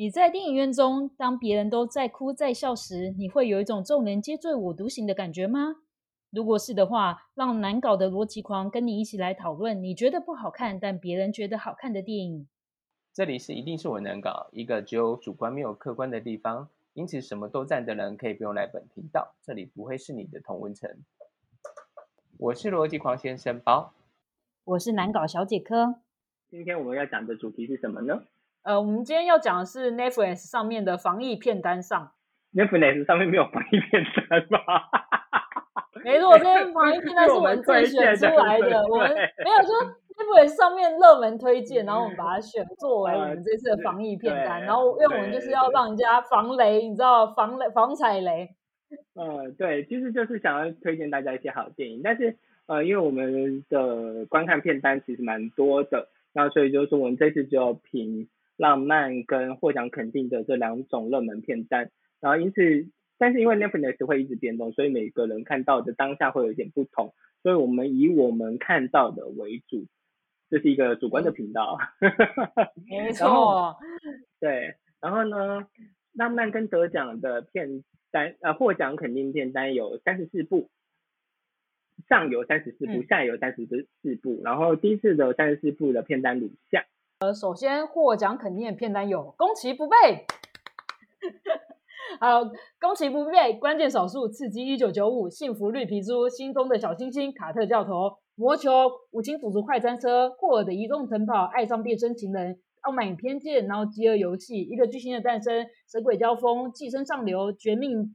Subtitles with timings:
[0.00, 5.78] 你在电影院中，当别人都在哭在笑时，你会有一种众人皆醉我独醒的感觉吗？
[6.30, 12.46] 如果是的话，让难搞的逻辑狂跟你一起来讨论你觉得不好看但别人觉得好看的电影。
[13.12, 20.88] 这里是一定是我难搞，一个只有主观没有客观的地方，因此什么都赞的人可以不用来本频道，这里不会是你的同温层。
[22.38, 23.92] 我是逻辑狂先生包，
[24.62, 25.96] 我是难搞小姐科。
[26.48, 28.22] 今天我们要讲的主题是什么呢？
[28.62, 32.12] 呃，我们今天要讲的是 Netflix 上面的防疫片单上。
[32.52, 34.58] Netflix 上面没有防疫片单吧？
[36.04, 38.82] 没错，这些 防疫片单是我们自己选出来的。
[38.88, 39.74] 我们没有说
[40.16, 44.62] Netflix 上面热门推荐，然后我们把它选作为我们这次的防疫片单。
[44.62, 48.50] 然后，因为我们就是要让人家防雷，你知道，防雷、防踩雷。
[49.14, 58.28] 嗯，对，其实就是想要推荐大家一些好电影，但是呃，因为我们的观看片单其实蛮多的，那所以就是我们这次就凭。
[58.58, 61.90] 浪漫跟获奖肯定的这两种热门片单，
[62.20, 69.86] 然后因此，但是因为 Netflix 会一直变动，所以每个人看到的当下会有点不同，所以我们以我们看到的为主，
[70.50, 71.78] 这是一个主观的频道。
[72.88, 73.76] 没 错。
[74.40, 75.68] 对，然后呢，
[76.12, 80.68] 浪漫跟得奖的片单，呃，获奖肯定片单有三十四部，
[82.08, 83.66] 上游三十四部，下游三十
[84.02, 86.84] 四部，然后第一次的三十四部的片单如下。
[87.20, 89.96] 呃，首先获奖肯定的片单有《攻其不备》，
[92.20, 92.44] 好，
[92.80, 98.70] 《攻其不备》关键少数，《刺激一九九五》，《幸福绿皮书》，心中的小星星，卡特教头，魔球，
[99.10, 108.14] 五星辅助快餐车，霍尔的移动城堡，爱上变身情人，傲慢与偏见，然后饥饿游戏，一个巨星的诞生，神鬼交锋，寄生上流，绝命，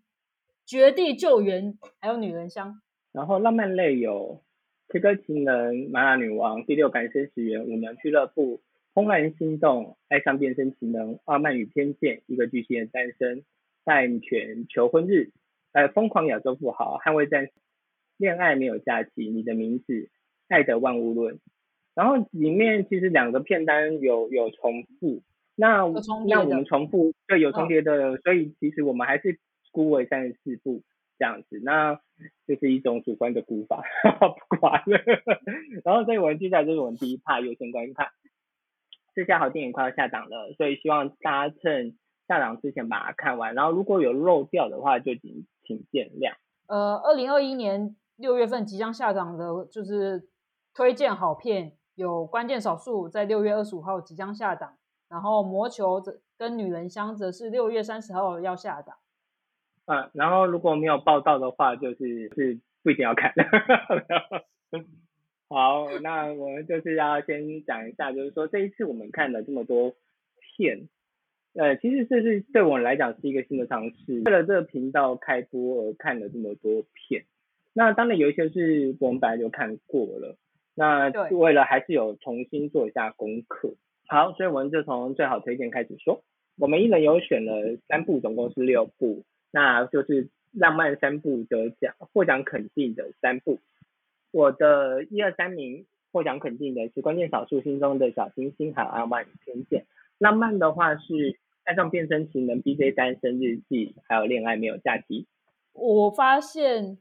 [0.65, 2.79] 绝地救援，还有女人香。
[3.11, 4.41] 然后浪漫类有
[4.93, 8.57] 《K 歌情人》，《麻辣女王》，《第六感生死缘》，《舞娘俱乐部》。
[8.93, 13.43] 怦然心动，爱上变身奇能，傲慢与偏见，一个巨星的诞生，
[13.85, 15.31] 赛犬求婚日，
[15.71, 17.49] 呃，疯狂亚洲富豪，捍卫战，
[18.17, 20.09] 恋爱没有假期，你的名字，
[20.47, 21.39] 爱的万物论。
[21.95, 25.23] 然后里面其实两个片单有有重复，
[25.55, 25.77] 那
[26.27, 29.39] 那我们重复对有重叠的，所以其实我们还是
[29.71, 30.83] 估为三十四部
[31.17, 31.99] 这样子，那
[32.47, 33.83] 就是一种主观的估法，
[34.49, 34.99] 不管了。
[35.83, 38.07] 然后所以我们接下来就是我们第一趴优先观看。
[39.15, 41.97] 这下好电影快要下档了，所以希望大家趁
[42.27, 43.53] 下档之前把它看完。
[43.53, 46.33] 然后如果有漏掉的话，就请请见谅。
[46.67, 50.27] 呃，二零二一年六月份即将下档的，就是
[50.73, 54.77] 推荐好片有关键少数，在六月二十五号即将下档。
[55.09, 58.95] 然后魔球则跟女人香则是六月三十号要下档。
[59.85, 63.31] 嗯，然后如果没有报道的话，就是是不一定要看。
[65.53, 69.93] 好，那我们就是要先讲一下，就是说这一次我们看了这么多
[70.57, 70.89] 片，
[71.53, 74.23] 呃，其实这是对我来讲是一个新的尝试。
[74.25, 77.25] 为了这个频道开播而看了这么多片，
[77.71, 80.35] 那当然有一些是我们本来就看过了，
[80.73, 83.75] 那为了还是有重新做一下功课。
[84.07, 86.23] 好，所以我们就从最好推荐开始说，
[86.57, 93.59] 我们一人有选了三部，总共是六部，那就是浪漫三部得奖获奖肯定的三部。
[94.33, 99.85] 我的一二三名获奖肯定的是关键少数心中的小星星，还有阿曼与偏见。
[100.17, 105.27] 浪漫的话是爱上变身情人，B J 单身日记，还有恋爱没有假期。
[105.73, 106.97] 我发现，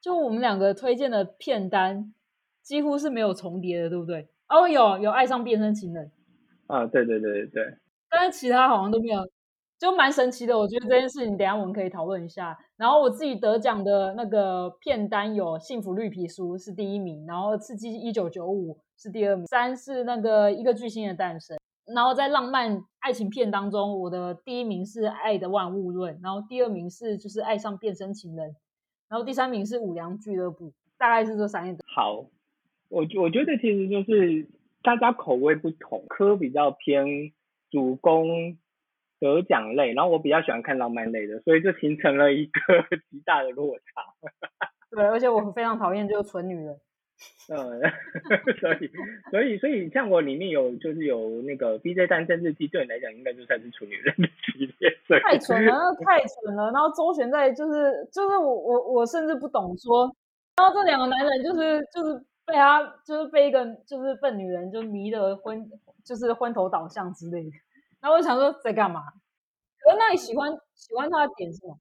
[0.00, 2.14] 就我们两个推荐的片单
[2.62, 4.28] 几乎是没有重叠的，对不对？
[4.48, 6.12] 哦，有有爱上变身情人。
[6.68, 7.74] 啊，对对对对对。
[8.08, 9.28] 但是其他好像都没有。
[9.78, 12.58] 就蛮神奇的，我觉得这件事情等下我们可以讨论一下。
[12.76, 21.56] 然后我自己得奖的那个片单有《幸福绿皮书》是第一名，然后《刺激一九九五》是第二名，三是那个一个巨星的诞生。
[21.94, 28.50] 然后在浪漫爱情片当中，我的第一名是《爱的万物论》，然后第二名是就是《爱上变身情人》，
[29.08, 31.84] 然后第三名是《五羊俱乐部》，大概是这三个。
[31.86, 32.26] 好，
[32.88, 34.48] 我我觉得其实就是
[34.82, 37.32] 大家口味不同，科比较偏
[37.70, 38.58] 主攻。
[39.20, 42.52] 得奖类，然后我比较喜欢看浪漫类的，所以就形成了一个
[43.10, 43.84] 极大的落差。
[44.90, 46.78] 对，而且我非常讨厌就是纯女人。
[47.50, 47.80] 嗯，
[48.60, 48.90] 所以
[49.30, 54.96] 所以所以像我里面有就是有那个 B J 单身日记，对你来讲应该就算是纯女人的系列。
[55.20, 56.70] 太蠢了，太蠢了。
[56.70, 60.14] 然后周旋在就是就是我我我甚至不懂说，
[60.56, 62.14] 然后这两个男人就是就是
[62.46, 65.68] 被他就是被一个就是笨女人就迷得昏
[66.04, 67.50] 就是昏头倒向之类的。
[68.00, 69.02] 然后我想说在干嘛？
[69.80, 71.76] 可那你喜欢喜欢他的点是吗？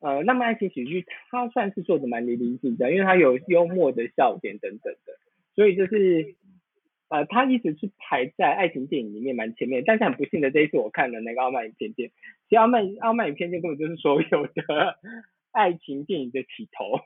[0.00, 5.18] 呃，浪漫爱情喜剧他算是做的蛮淋漓尽致，因为他有幽默的笑点等等的，
[5.54, 6.36] 所以就是
[7.08, 12.08] 呃，他一直是排在爱情电影里面蛮前面，但是很不幸的这一次我看了那个《傲慢与偏见》，
[12.48, 14.98] 其实《傲慢傲慢与偏见》根本就是所有的
[15.50, 17.00] 爱情电影的起头，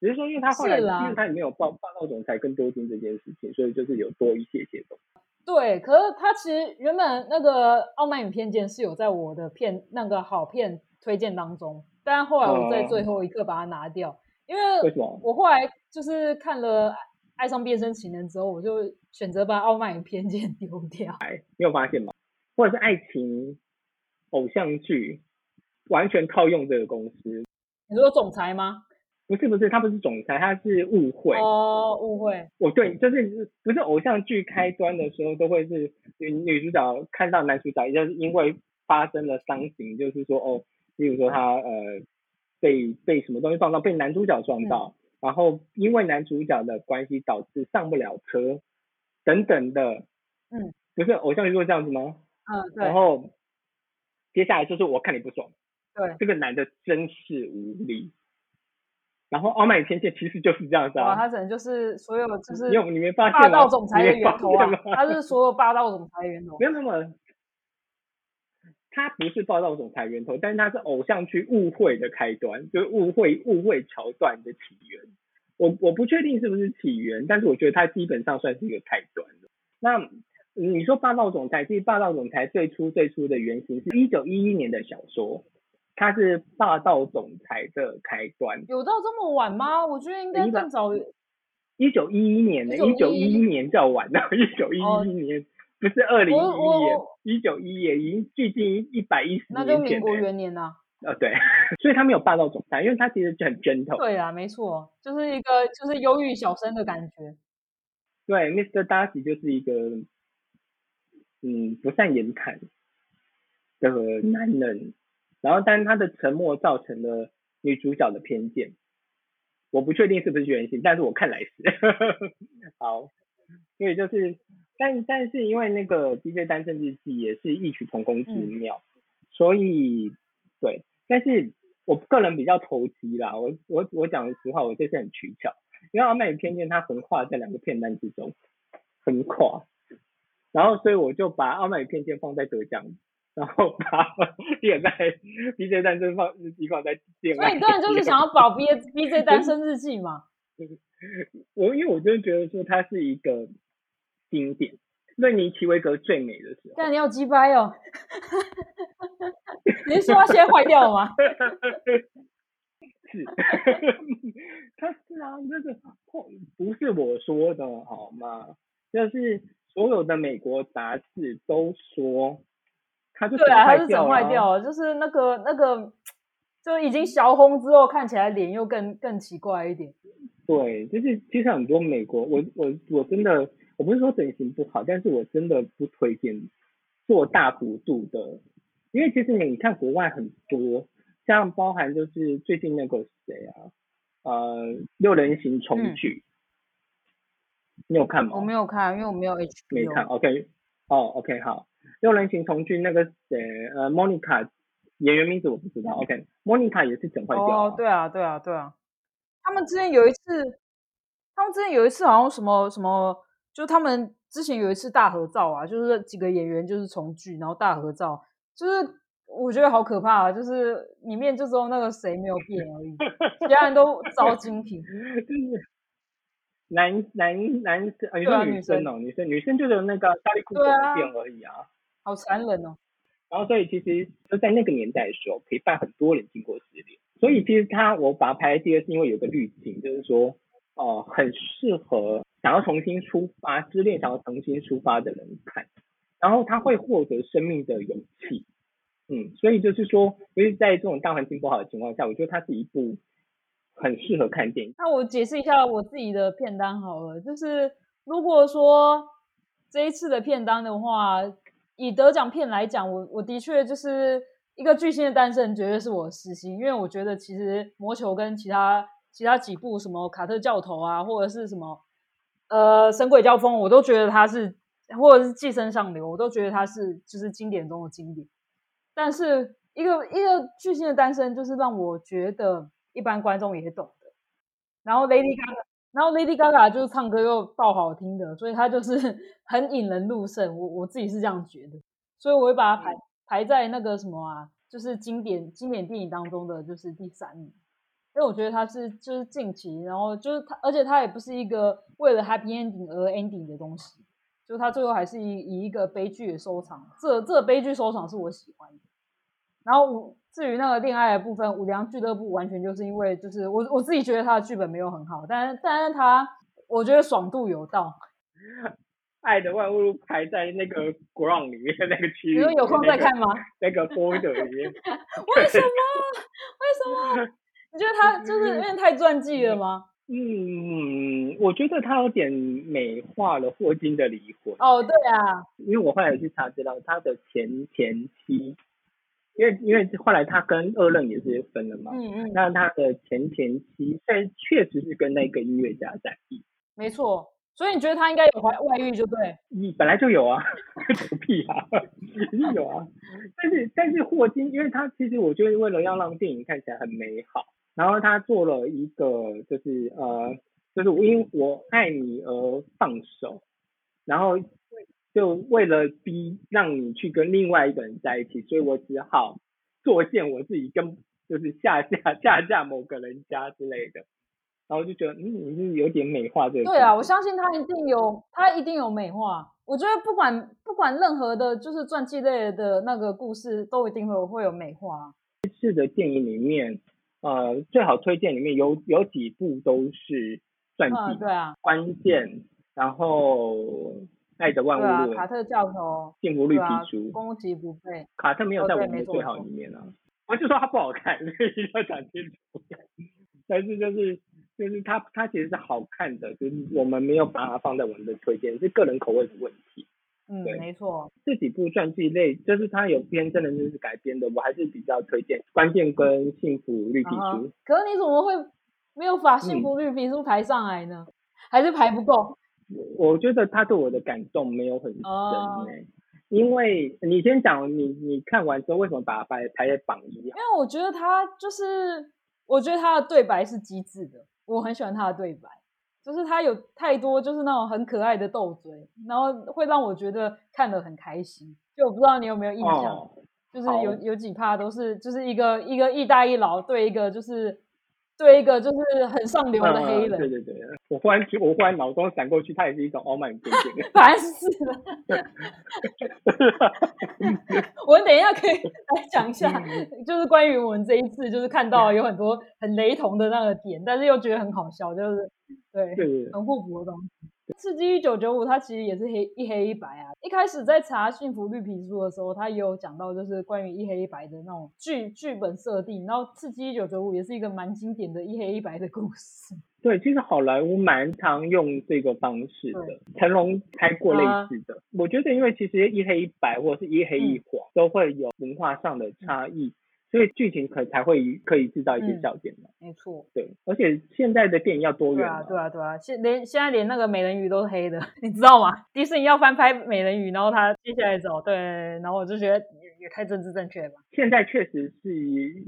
[0.00, 5.20] 只是说因为他后来因为他里面有霸霸道总裁跟多金这件事情，所以就是有多一些些东西。
[5.44, 15.20] 对，可是他其实原本那个《傲慢与偏见》是有在我的片那个好片推荐当中，但后来我在最后一刻把它拿掉，因为为什么？
[15.22, 15.58] 我后来
[15.90, 16.90] 就是看了
[17.36, 21.16] 《爱上变身情人》之后，我就选择把《傲慢与偏见 》丢掉。
[21.20, 22.12] 哎，你有发现吗？
[22.56, 23.58] 或者是爱情
[24.30, 25.22] 偶像剧
[25.88, 27.44] 完全套用这个公司？
[27.88, 28.84] 你说总裁吗？
[29.30, 32.48] 不是不是，他不是总裁，他是误会哦，误会。
[32.58, 38.56] 哦，对，就是不是偶像剧开端的时候都会是女女主角看到男主角，就是因为
[38.88, 40.64] 发生了伤情，就是说哦，
[40.96, 42.02] 例如说他呃
[42.58, 48.60] 被被什么东西撞到，被男主角撞到，然后因为男主角的关系导致上不了车
[49.22, 50.02] 等等的，
[50.50, 52.16] 嗯，不是偶像剧都这样子吗？
[52.52, 52.84] 嗯，对。
[52.84, 53.30] 然后
[54.34, 55.52] 接下来就是我看你不爽，
[55.94, 58.10] 对，这个男的真是无力。
[59.30, 66.58] 然后傲慢与偏见其实就是这样子啊，他可能就是所有就是你有你没发现霸道总裁的源头啊，他是所有霸道总裁的源头。
[66.58, 67.14] 没有那么，
[68.90, 75.02] 他不是霸道总裁源头，但是他是偶像剧误会的开端，就是误会误会桥段的起源。
[75.56, 79.48] 我我不确定是不是起源，但是我觉得它基本上算是一个开端的。
[79.78, 80.10] 那
[80.54, 85.44] 你说霸道总裁，其实霸道总裁最初最初的原型是一九一一年的小说。
[86.00, 89.84] 他是霸道总裁的开端，有到这么晚吗？
[89.86, 90.94] 我觉得应该更早。
[91.76, 95.44] 一九一一年的，一九一一年较晚的， 一九一一年
[95.78, 96.42] 不是二零一一
[96.78, 100.76] 年，一九一也已经距今一百一十年那就民国元年呐。
[101.02, 101.34] 呃，对，
[101.82, 103.98] 所以他没有霸道总裁，因为他其实就很 gentle。
[103.98, 107.36] 对啊，没错，就是一个就是忧郁小生的感觉。
[108.26, 108.86] 对，Mr.
[108.86, 109.72] Darcy 就是一个
[111.42, 112.58] 嗯不善言谈
[113.80, 113.90] 的
[114.22, 114.94] 男人。
[115.40, 117.30] 然后，但他的沉默造成了
[117.62, 118.72] 女主角的偏见，
[119.70, 121.50] 我不确定是不是原型，但是我看来是。
[122.78, 123.10] 好，
[123.78, 124.36] 所以就是，
[124.76, 128.82] 但但是因为那个《DJ 单身日记》也是异曲同工之妙，
[129.30, 130.12] 所以
[130.60, 131.52] 对，但是
[131.86, 135.54] 我个人比较投机啦，我我我讲实话，我这次很取巧，
[135.92, 138.34] 因为《傲慢与偏见》它横跨在两个片段之中，
[139.00, 139.64] 横跨，
[140.52, 142.84] 然后所以我就把《傲慢与偏见》放在得奖。
[143.40, 144.04] 然后把
[144.60, 144.90] 列在
[145.56, 150.24] B J 单身放日记放在电所以你当然就是想要保 B B J 单身日记嘛。
[151.54, 153.48] 我因为我真的觉得说它是一个
[154.28, 154.74] 经典，
[155.16, 156.74] 瑞尼奇维格最美的时候。
[156.76, 157.72] 但你要击败哦。
[159.88, 161.14] 你是说它先坏掉了吗？
[163.10, 163.24] 是。
[164.76, 165.74] 他是啊，那个
[166.58, 168.54] 不是我说的好吗？
[168.92, 169.42] 就是
[169.72, 172.42] 所有的美国杂志都说。
[173.28, 175.92] 对啊，他是整坏掉了，就是那个那个，
[176.64, 179.92] 就已经小红之后，看起来脸又更更奇怪一点。
[180.46, 186.48] 对，就是其实很多美国，我我我真的，我不是说整形不好，但是我真的不推荐
[187.06, 188.40] 做大幅度的，
[188.90, 190.88] 因为其实你看国外很多，
[191.26, 193.70] 像包含就是最近那个谁啊，
[194.24, 196.24] 呃，六人行重聚，
[197.86, 198.32] 你有看吗？
[198.34, 199.52] 我没有看，因为我没有 H。
[199.70, 200.48] 没看，OK，
[200.90, 201.66] 哦，OK，好。
[202.00, 203.38] 六人行重聚那个谁，
[203.76, 204.48] 呃，Monica
[204.98, 205.92] 演员名字我不知道。
[205.96, 207.44] OK，Monica 也是整坏掉。
[207.46, 208.74] 哦，对啊，对啊，对啊。
[209.42, 210.20] 他们之前有一次，
[211.34, 213.16] 他们之前有一次好像什么什么，
[213.52, 218.22] 就他们之前有一次大合照啊，就是几个演员就是重聚，然后大合照，
[218.56, 218.72] 就是
[219.26, 222.96] 我觉得好可怕啊，就是里面就只有那个谁没有变而已，
[223.46, 224.82] 其他人都招精品。
[226.72, 230.60] 男男男生啊，你说女生哦，女生女生就是那个大力裤子
[230.94, 231.52] 变而已啊。
[232.04, 232.76] 好残忍哦！
[233.28, 236.98] 然后，所以其实就在那个年代的时候，陪伴很多人经过失恋。
[237.18, 240.36] 所以其实他我把它排在第二，是因为有个滤镜，就是说，
[240.74, 245.66] 哦，很适合想要重新出发、失恋想要重新出发的人看。
[246.20, 248.46] 然后他会获得生命的勇气。
[249.08, 252.96] 嗯，所以就是说，因为在这种大环境不好的情况下，我觉得它是一部
[253.82, 254.74] 很适合看电影。
[254.78, 257.72] 那我解释一下我自己的片单好了，就是
[258.04, 259.04] 如果说
[259.70, 261.22] 这一次的片单的话。
[261.82, 264.22] 以得奖片来讲，我我的确就是
[264.54, 271.80] 一个巨星的诞生，绝对是我的私心，因为我觉得其实魔球跟其他其他几部什么卡特教头啊，或者是什么
[272.50, 274.54] 呃神鬼交锋，我都觉得它是，
[274.98, 278.28] 或者是寄生上流，我都觉得它是就是经典中的经典。
[278.92, 284.12] 但是一个一个巨星的诞生，就是让我觉得一般观众也懂的。
[284.82, 288.96] 然后 Lady Gaga 然后 Lady Gaga 就是唱歌又爆好听的，所以她就是
[289.44, 290.56] 很引人入胜。
[290.56, 291.80] 我我自己是这样觉得，
[292.18, 292.94] 所以我会把它排
[293.26, 297.52] 排在那个什么啊，就是经典经典电影当中的就是第三名。
[298.12, 304.02] 因为我觉得它是就是近期，然后就是它，而且它也不是一个为了 happy ending 而 ending 的东西，
[304.48, 306.84] 就它最后还是以以一个悲剧的收场。
[307.00, 308.78] 这这个悲剧收场是我喜欢的。
[309.62, 316.28] 然后至于那个恋爱的部分，《五粮俱乐部》完全就是因为就是我我自己觉得他的剧本没有很好，但是但是他
[316.68, 317.92] 我觉得爽度有到。
[319.22, 323.26] 爱的万物排在那个 ground 里面那个区域，你说有空再看吗？
[323.60, 324.70] 那个 border 里面。
[325.36, 325.66] 为什么？
[326.60, 327.28] 为什么？
[327.72, 329.84] 你觉得他 就是因为太传记了吗？
[330.08, 334.54] 嗯，我觉得他有点美化了霍金的离婚。
[334.58, 338.56] 哦，对啊，因为我后来去查资料，他的前前妻，
[339.34, 341.92] 因为因为后来他跟二愣也是分了嘛。
[341.94, 342.32] 嗯嗯。
[342.32, 346.44] 那他的前前妻，但确实是跟那个音乐家在一起。
[346.74, 349.36] 没错，所以你觉得他应该有怀外遇，就对。
[349.48, 350.42] 你本来就有啊，
[351.10, 351.66] 狗屁啊，
[352.32, 352.86] 一定有啊。
[353.36, 357.44] 但是但是霍金，因为他其实我觉得为了要让电影看起来很美好。
[357.74, 360.36] 然后他做了一个，就是呃，
[360.74, 363.42] 就是我因我爱你而放手，
[364.04, 364.36] 然后
[365.14, 369.38] 就为了逼让你去跟另外一个人在一起，所以我只好
[369.82, 370.96] 作践我自己，跟
[371.28, 374.00] 就是下嫁下嫁某个人家之类的。
[374.68, 376.64] 然后就觉得，嗯，你是有点美化这个。
[376.64, 379.52] 对啊，我相信他一定有，他一定有美化。
[379.64, 385.12] 我觉得不管不管任何的，就是传记类的那个故事，都一定会会有美化。
[385.42, 386.80] 这次的电影里面。
[387.22, 390.40] 呃，最好推荐里面有有几部都是
[390.78, 393.92] 传记，对啊，关键，然后
[394.40, 399.84] 爱的万物论，卡特教头，幸福绿皮书，攻击不备，卡特没有在我们的最好里面啊，
[400.26, 402.62] 我就说他不好看，所以要讲清楚，
[403.46, 404.18] 但是就是
[404.56, 409.86] 就是他他其实是好看的，就是我们没有把它放在我们的推荐，是个人口味的问题。
[410.32, 417.16] 嗯，没错，这几部传记类，就是它有编，真的就是改编的，我还是比较推荐《关键》跟《幸福绿皮书》。
[417.64, 418.32] 可是你怎么会
[418.94, 421.04] 没有把《幸福绿皮书》排上来呢？
[421.50, 422.38] 还是排不够？
[422.96, 425.02] 我觉得他对我的感动没有很深
[425.68, 425.86] 诶，
[426.28, 430.14] 因为你先讲，你你看完之后为什么把它排排在榜一？
[430.14, 432.12] 因为我觉得他就是，
[432.46, 435.48] 我觉得他的对白是机智的，我很喜欢他的对白。
[436.02, 438.72] 就是他有太多就是那种很可爱的斗嘴，
[439.06, 441.56] 然后会让我觉得看得很开心。
[441.76, 443.10] 就我不知道你有没有印象，
[443.52, 447.60] 就是有有几趴都是就是一个一个一大一老对一个就是。
[448.22, 450.54] 对一个就是很上流的黑人，对对对，
[450.88, 453.90] 我忽然我忽然脑中闪过去，他也是一种傲慢偏见。
[453.92, 454.74] 烦死了！
[457.88, 459.50] 我们等一下可以来讲一下，
[460.06, 465.30] 就是关于我们这一次就是看到有很多很雷同的那个点，但是又觉得很好笑，就是
[465.72, 465.96] 对，
[466.32, 467.08] 很互补的东西。
[467.56, 470.12] 刺激一九九五，它其实也是黑一黑一白啊。
[470.22, 476.06] 一开始在查《幸福绿皮书》的时候，它也有讲到，就是关于一黑一白的那种剧剧本设定。
[476.06, 479.54] 然后刺激一九九五也是一个蛮经典的一黑一白的故事。
[479.82, 484.82] 对，其实好莱坞蛮常用这个方式的，成龙拍过类似的。
[484.92, 489.72] 我觉得，因为其实一黑一白或者是一黑一黄，都会有文化上的差异。
[490.10, 492.68] 所以剧情可才会可以制造一些笑点嘛？
[492.80, 495.18] 没错，对，而且现在的电影要多元。
[495.18, 498.86] 对啊，对啊，对啊，现连现在连那个美人鱼都是黑的， 你知道吗？
[498.92, 502.64] 迪士尼要翻拍美人鱼，然后他接下来走，对，然后我就觉得
[503.00, 503.92] 也太政治正确了。
[504.12, 505.10] 现在确实是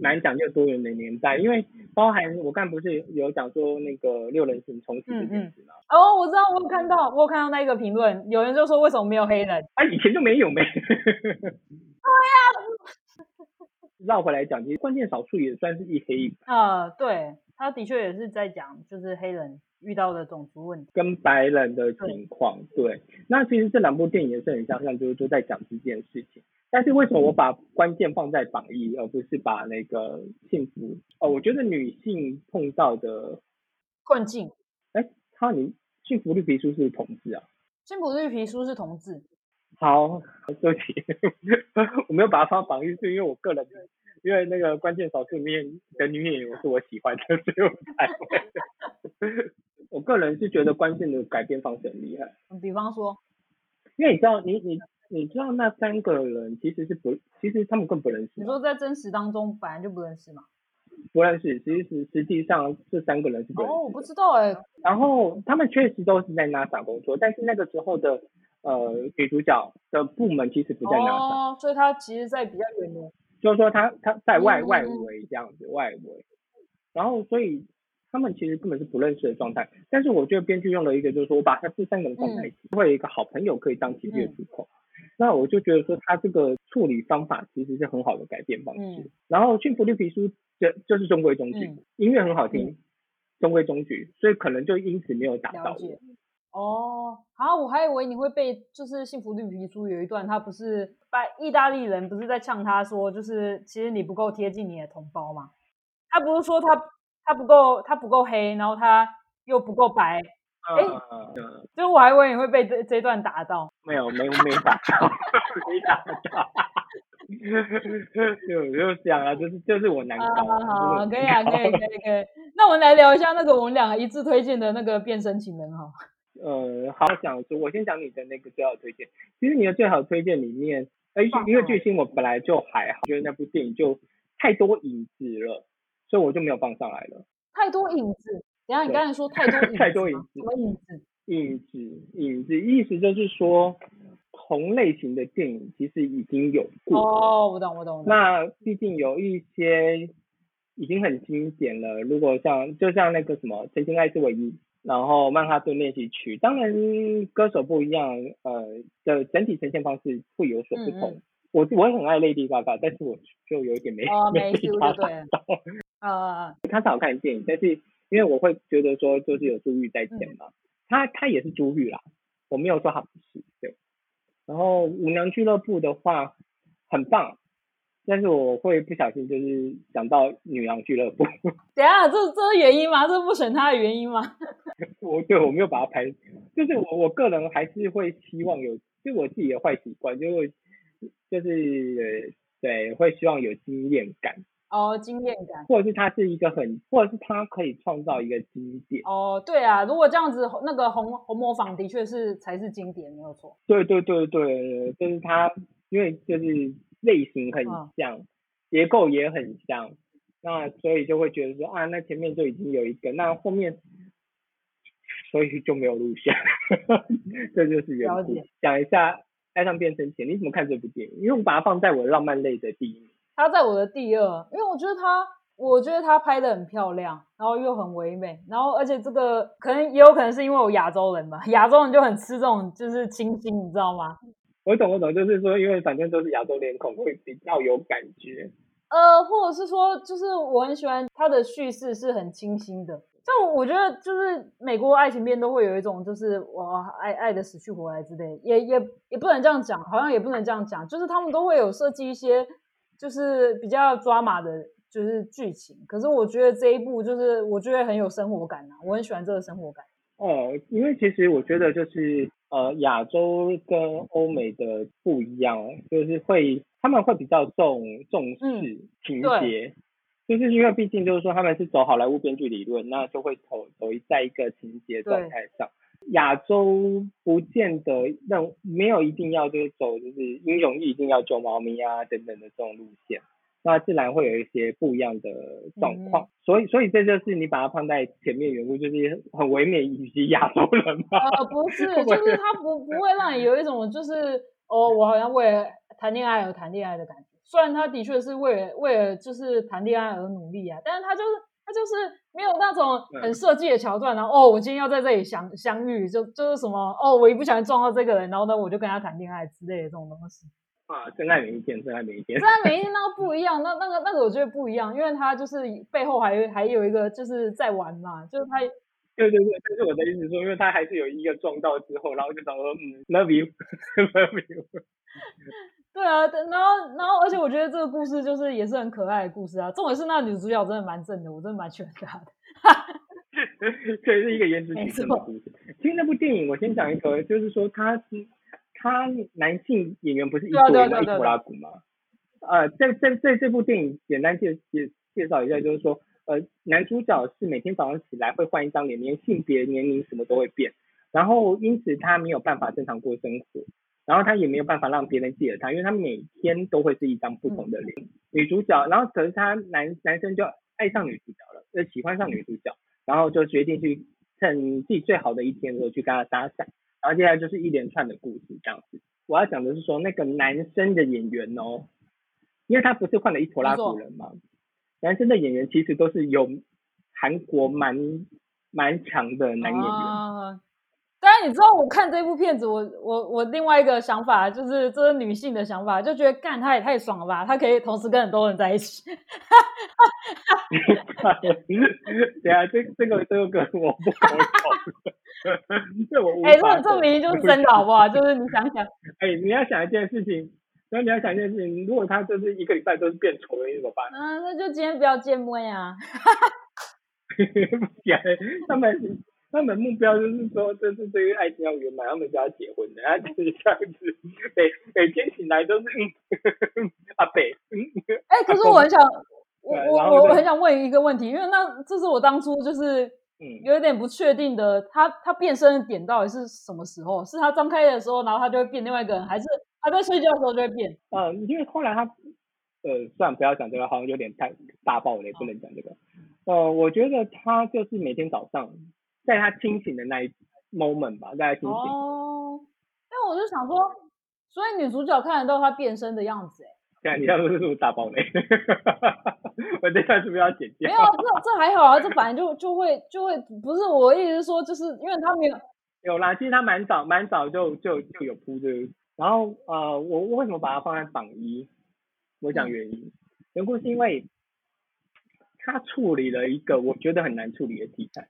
[0.00, 5.72] 蛮讲究多元的年代，因为包含我刚不是有讲说那个六人行重启这件事吗？
[5.88, 9.64] 哦，我知道，我有看到，我有看到那个评论，有人就说为什么没有黑人？
[9.74, 10.62] 啊，以前就没有没。
[10.74, 12.71] 对呀。
[14.06, 16.90] 绕回来讲，其实关键少数也算是一黑一白啊。
[16.90, 22.60] 对，他的确也是在讲，就是黑人遇到的种族问题跟白人的情况。
[22.76, 26.42] 对，那其实这两部电影也是很相像，就是都在讲这件事情。
[26.70, 30.96] 但是为什么我把关键放在榜一，而不是把那个幸福？
[31.18, 33.40] 哦，我觉得女性碰到的
[34.04, 34.50] 困境。
[34.92, 37.42] 哎，他你幸福绿皮书是同志啊？
[37.84, 39.22] 幸福绿皮书是同志。
[39.82, 40.22] 好，
[40.60, 41.04] 对不起，
[42.06, 43.66] 我没有把它放榜一，是因为我个人，
[44.22, 49.50] 因为那个关键少数里面的女演员是我喜欢的，所以我才会。
[49.90, 52.32] 我个人是觉得关键的改编方式很厉害。
[52.60, 53.18] 比方说，
[53.96, 58.30] 因为你知道，你你你知道那三个人其实是不，其实他们更不认识。
[58.36, 60.44] 你说在真实当中本来就不认识吗？
[61.12, 63.74] 不认识，其实实际上这三个人是不认识。
[63.74, 64.56] 哦，我不知道哎。
[64.84, 68.22] 然后他们确实都是在 NASA 工作，但是那个时候的。
[68.62, 76.24] 呃，女主角的部门其实不在那上，所以她其实在比较远的，就是说她她在外外围这样子外围，
[76.92, 77.66] 然后所以
[78.12, 79.68] 他们其实根本是不认识的状态。
[79.90, 84.68] 但是我觉得编剧用了一个，就是说我把他这三个人放在一起，会有一个好朋友可以当情绪的出口。
[85.18, 89.02] 那我就觉得说他这个处理方法其实是很好的改变方式。
[89.02, 90.28] 嗯然后驯服绿皮书
[90.60, 92.76] 就就是中规中矩，嗯音乐很好听，
[93.40, 95.98] 中规中矩，所以可能就因此没有打到我。
[96.52, 105.50] 哦，好，我还以为你会被就是《幸福绿皮书》有一段，他不是把意大利人不是在呛他说，就是其实你不够贴近你的同胞嘛？
[106.10, 106.68] 他不是说他
[107.24, 109.08] 他不够他不够黑，然后他
[109.46, 110.84] 又不够白，哎
[111.74, 113.72] 就我还以为你会被这这段打到。
[113.84, 115.08] 没有没没打到，
[115.68, 116.50] 没打到。
[117.32, 122.26] 就就这样啊，就是就是我难啊，搞，好，就是可以啊，可以，可以，可以。
[122.54, 125.90] 那我们来聊一下那个我们两个一致推荐的那个变身情人哈。
[126.40, 129.08] 呃，好好讲说，我先讲你的那个最好推荐。
[129.40, 134.00] 其实你的最好推荐里面，哎，放因为巨星我本来就还好，觉得那部电影就
[134.38, 135.66] 太多影子了，
[136.08, 137.24] 所以我就没有放上来了。
[137.52, 141.00] 太多影子，等一下你刚才说太多影子，太多影子什么影子？
[141.26, 141.78] 影子，
[142.14, 143.78] 影子，意思就是说，
[144.32, 146.98] 同类型的电影其实已经有过。
[146.98, 147.98] 哦，我懂，我懂。
[147.98, 150.08] 我懂那毕竟有一些
[150.74, 154.50] 已经很经典了，如果像就像那个什么《曾经爱是唯一》，
[154.82, 161.22] 然后《曼哈顿练习曲》，当然歌手不一样，呃的整体呈现方式会有所不同。
[161.52, 165.44] 我我很爱 Lady Gaga，但是我就有一点没、哦没没 feel 办法就对了到。
[166.00, 170.46] 呃，它是好看的电影，但是因为我会觉得说就是有珠玉在前嗯嘛，
[170.88, 172.00] 它它也是珠玉啦，
[172.48, 173.76] 我没有说他不是对。
[174.46, 176.34] 然后舞娘俱乐部的话
[176.88, 177.38] 很棒，
[178.06, 181.24] 但是我会不小心就是想到女郎俱乐部，
[181.74, 183.06] 等下这这是原因吗？
[183.06, 184.36] 这是不选他的原因吗？
[185.00, 186.10] 我对我没有把它排，
[186.56, 190.48] 就是我我个人还是会希望有，就我自己的坏习惯，就会
[191.30, 194.36] 就是呃对会希望有经验感，
[194.70, 195.64] 哦，经验感。
[195.66, 199.02] 或者是他是一个很，或者是他可以创造一个经典。
[199.04, 203.56] 哦，对啊，如果这样子，那个红红模仿的确是才是经典，没有错。
[203.66, 205.52] 对对对对，就是他，
[205.88, 208.22] 因为就是类型很嗯像，
[208.70, 209.90] 结构也很像，
[210.40, 213.76] 那所以就会觉得说啊，那前面就已经有一个，那后面，
[215.30, 216.34] 所以就没有录像，
[217.54, 218.34] 这就是原故。
[218.60, 219.12] 讲一下
[219.54, 221.18] 《爱上变身前》，你怎么看这部电影？
[221.18, 223.10] 因为我把它放在我的浪漫类的第一名。
[223.34, 234.18] 他在我的第二，因为我觉得它，我觉得他拍的很漂亮，然后又很唯美，然后而且这个可能也有可能是因为我亚洲人吧，亚洲人就很吃这种就是清新，你知道吗？
[234.64, 238.50] 我懂我懂，就是说，因为反正都是亚洲脸孔，会比较有感觉。
[238.88, 243.02] 呃，或者是说，就是我很喜欢它的叙事是很清新的。
[243.24, 252.46] 像我觉得，就是美国爱情片都会有一种，就是哇，爱爱的死去活来之类，也也也不能这样讲，好像也不能这样讲，就是他们都会有设计一些，
[252.98, 255.76] 就是比较抓马的，就是剧情。
[255.86, 259.84] 可是我觉得这一部就是我觉得很有生活感啊，我很喜欢这个生活感。
[260.18, 265.56] 哦，因为其实我觉得就是呃，亚洲跟欧美的不一样，
[265.90, 269.40] 就是会他们会比较重重视嗯情对。
[269.40, 269.74] 节，
[270.28, 275.70] 就是因为毕竟就是说他们是走好莱坞编剧理论，那就会走走在一个情节状态上。
[276.10, 283.22] 亚洲不见得那没有一定要就是走就是英雄一定要救猫咪啊等等的这种路线，
[283.62, 285.30] 那自然会有一些不一样的
[285.80, 286.28] 状况。
[286.44, 291.18] 所以所以这就是你把它放在前面缘故，就是很唯美以及亚洲人嘛。
[291.38, 294.12] 呃，不是，就是他不不会让你有一种就是
[294.68, 295.66] 哦，我好像为了
[295.98, 297.24] 谈恋爱而谈恋爱的感觉。
[297.44, 301.28] 虽然他的确是为了为了就是谈恋爱而努力啊，但是他就是
[301.64, 301.92] 他就是
[302.32, 310.46] 没有那种很设计的桥段，然后哦，我今天要在这里相相遇，就就是什么哦，我一不小心撞到这个人，然后呢我就跟他谈恋爱之类的这种东西。
[310.92, 312.38] 啊，真爱每一天，真爱每一天。
[312.38, 318.58] 真爱每一天那个不一样，那那个那个我觉得不一样，因为他就是背后还有还有一个就是在玩嘛，就是他
[319.14, 324.64] 对对对，但是我的意思是说，因为他还是有一个撞到之后，然后就想说，嗯，love you，love you。
[325.92, 329.70] 对啊，然后然后，而且我觉得这个故事就是也是很可爱的故事啊。
[329.72, 332.24] 重点是那女主角真的蛮正的，我真的蛮喜欢她的。
[334.02, 335.52] 这是一个颜值提升的故事。
[335.82, 338.26] 其实那部电影，我先讲一个，就是说他是
[338.82, 341.68] 他男性演员不是一对啊对一伊普拉古吗？
[342.40, 350.72] 呃，在在在这部电影简单介介介绍一下，就是说，呃，男主角是每天早上起来会换一张脸，连性别、年龄什么都会变，
[351.12, 353.64] 然后因此他没有办法正常过生活，
[354.06, 358.08] 然后他也没有办法让别人记得他，因为他每天都会是一张不同的脸。
[358.32, 360.44] 女主角，然后可是他男男生就
[360.76, 362.74] 爱上女主角了，就，喜欢上女主角，
[363.06, 364.02] 然后就决定去
[364.40, 366.66] 趁自己最好的一天的时候去跟她搭讪，
[367.02, 369.00] 然后接下来就是一连串的故事这样子。
[369.26, 371.88] 我要讲的是说那个男生的演员哦，
[372.66, 374.32] 因为他不是换了一坨拉古人嘛，
[375.00, 376.48] 男生的演员其实都是有
[377.14, 378.26] 韩国蛮
[378.70, 379.90] 蛮强的男演员。
[379.90, 380.60] 啊
[381.22, 389.04] 当然，你知道我看这部片子，我我我另外一个想法就是，这是女性的想法，就觉得干她也太爽了吧，她可以同时跟很多人在一起。
[392.42, 398.08] 对啊，这这个这个跟我不好讨论，这我无 哎、法这这明明就是真的，好不好？
[398.08, 398.84] 就是你想想，
[399.22, 400.50] 哎，你要想一件事情，
[400.90, 404.10] 然后你要想一件事情，如果他就是一个礼拜都是变丑的，你怎么办？
[404.12, 405.94] 嗯、那就今天不要见面啊。
[407.36, 407.42] 不
[408.04, 408.20] 然
[408.66, 408.98] 他们
[409.52, 414.16] 他们目标就是说，就是这个爱情要圆满，他们就要结婚的，然后就是这样子，
[414.56, 415.86] 每每天醒来都是
[416.76, 417.78] 嗯阿北，嗯
[418.28, 419.00] 哎、可是我很想，
[419.60, 423.06] 我 我我很想问一个问题，因为那这是我当初就是
[423.38, 427.24] 嗯，有一点不确定的，他他变身的点到底是什么时候？
[427.24, 429.44] 是他张开的时候，然后他就会变另外一个人，还是
[429.82, 430.96] 他在睡觉的时候就会变？
[431.10, 434.52] 呃，因为后来他，呃，算了不要讲这个，好像有点太
[434.84, 435.90] 大爆雷，不能讲这个。
[436.44, 438.70] 呃，我觉得他就是每天早上，
[439.24, 440.32] 在他清醒的那一
[440.72, 442.60] moment 吧，在他清醒，哦，
[443.10, 443.90] 因为我就想说，
[444.50, 446.68] 所以女主角看得到他变身的样子、哎，
[447.02, 448.22] 这样你要不是不是大爆雷？
[449.82, 450.90] 我这段是不是要剪掉？
[450.90, 455.56] 没有，这这还好啊，这反正就就会就会，不是我的意思是说，就是因为他没有，
[456.02, 461.68] 有啦，其实他蛮早蛮早就就就有铺这个，然后呃，我我为什么把它放在榜一？
[462.40, 463.12] 我讲原因，
[463.52, 464.24] 缘故是因为
[465.58, 468.26] 他处理了一个我觉得很难处理的题材。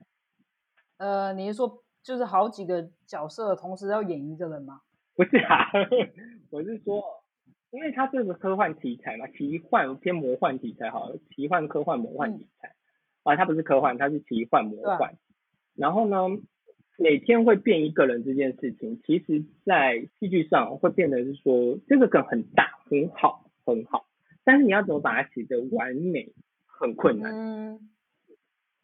[1.03, 4.83] 呃，你是说就是好几个角色同时要演一个人吗？
[5.17, 5.67] 不是啊，
[6.49, 7.03] 我是说，
[7.73, 12.77] 因为它这个科幻题材嘛，奇幻偏魔幻题材好了，奇幻科幻魔幻题材、
[13.25, 15.17] 啊，它不是科幻，它是奇幻魔幻。
[15.75, 16.29] 然后呢，
[16.99, 24.07] 每天会变一个人这件事情，其实在戏剧上会变得是说，这个梗很大，很好，很好，
[24.45, 26.33] 但是你要怎么把它写得完美，
[26.65, 27.33] 很困难。
[27.35, 27.91] 嗯，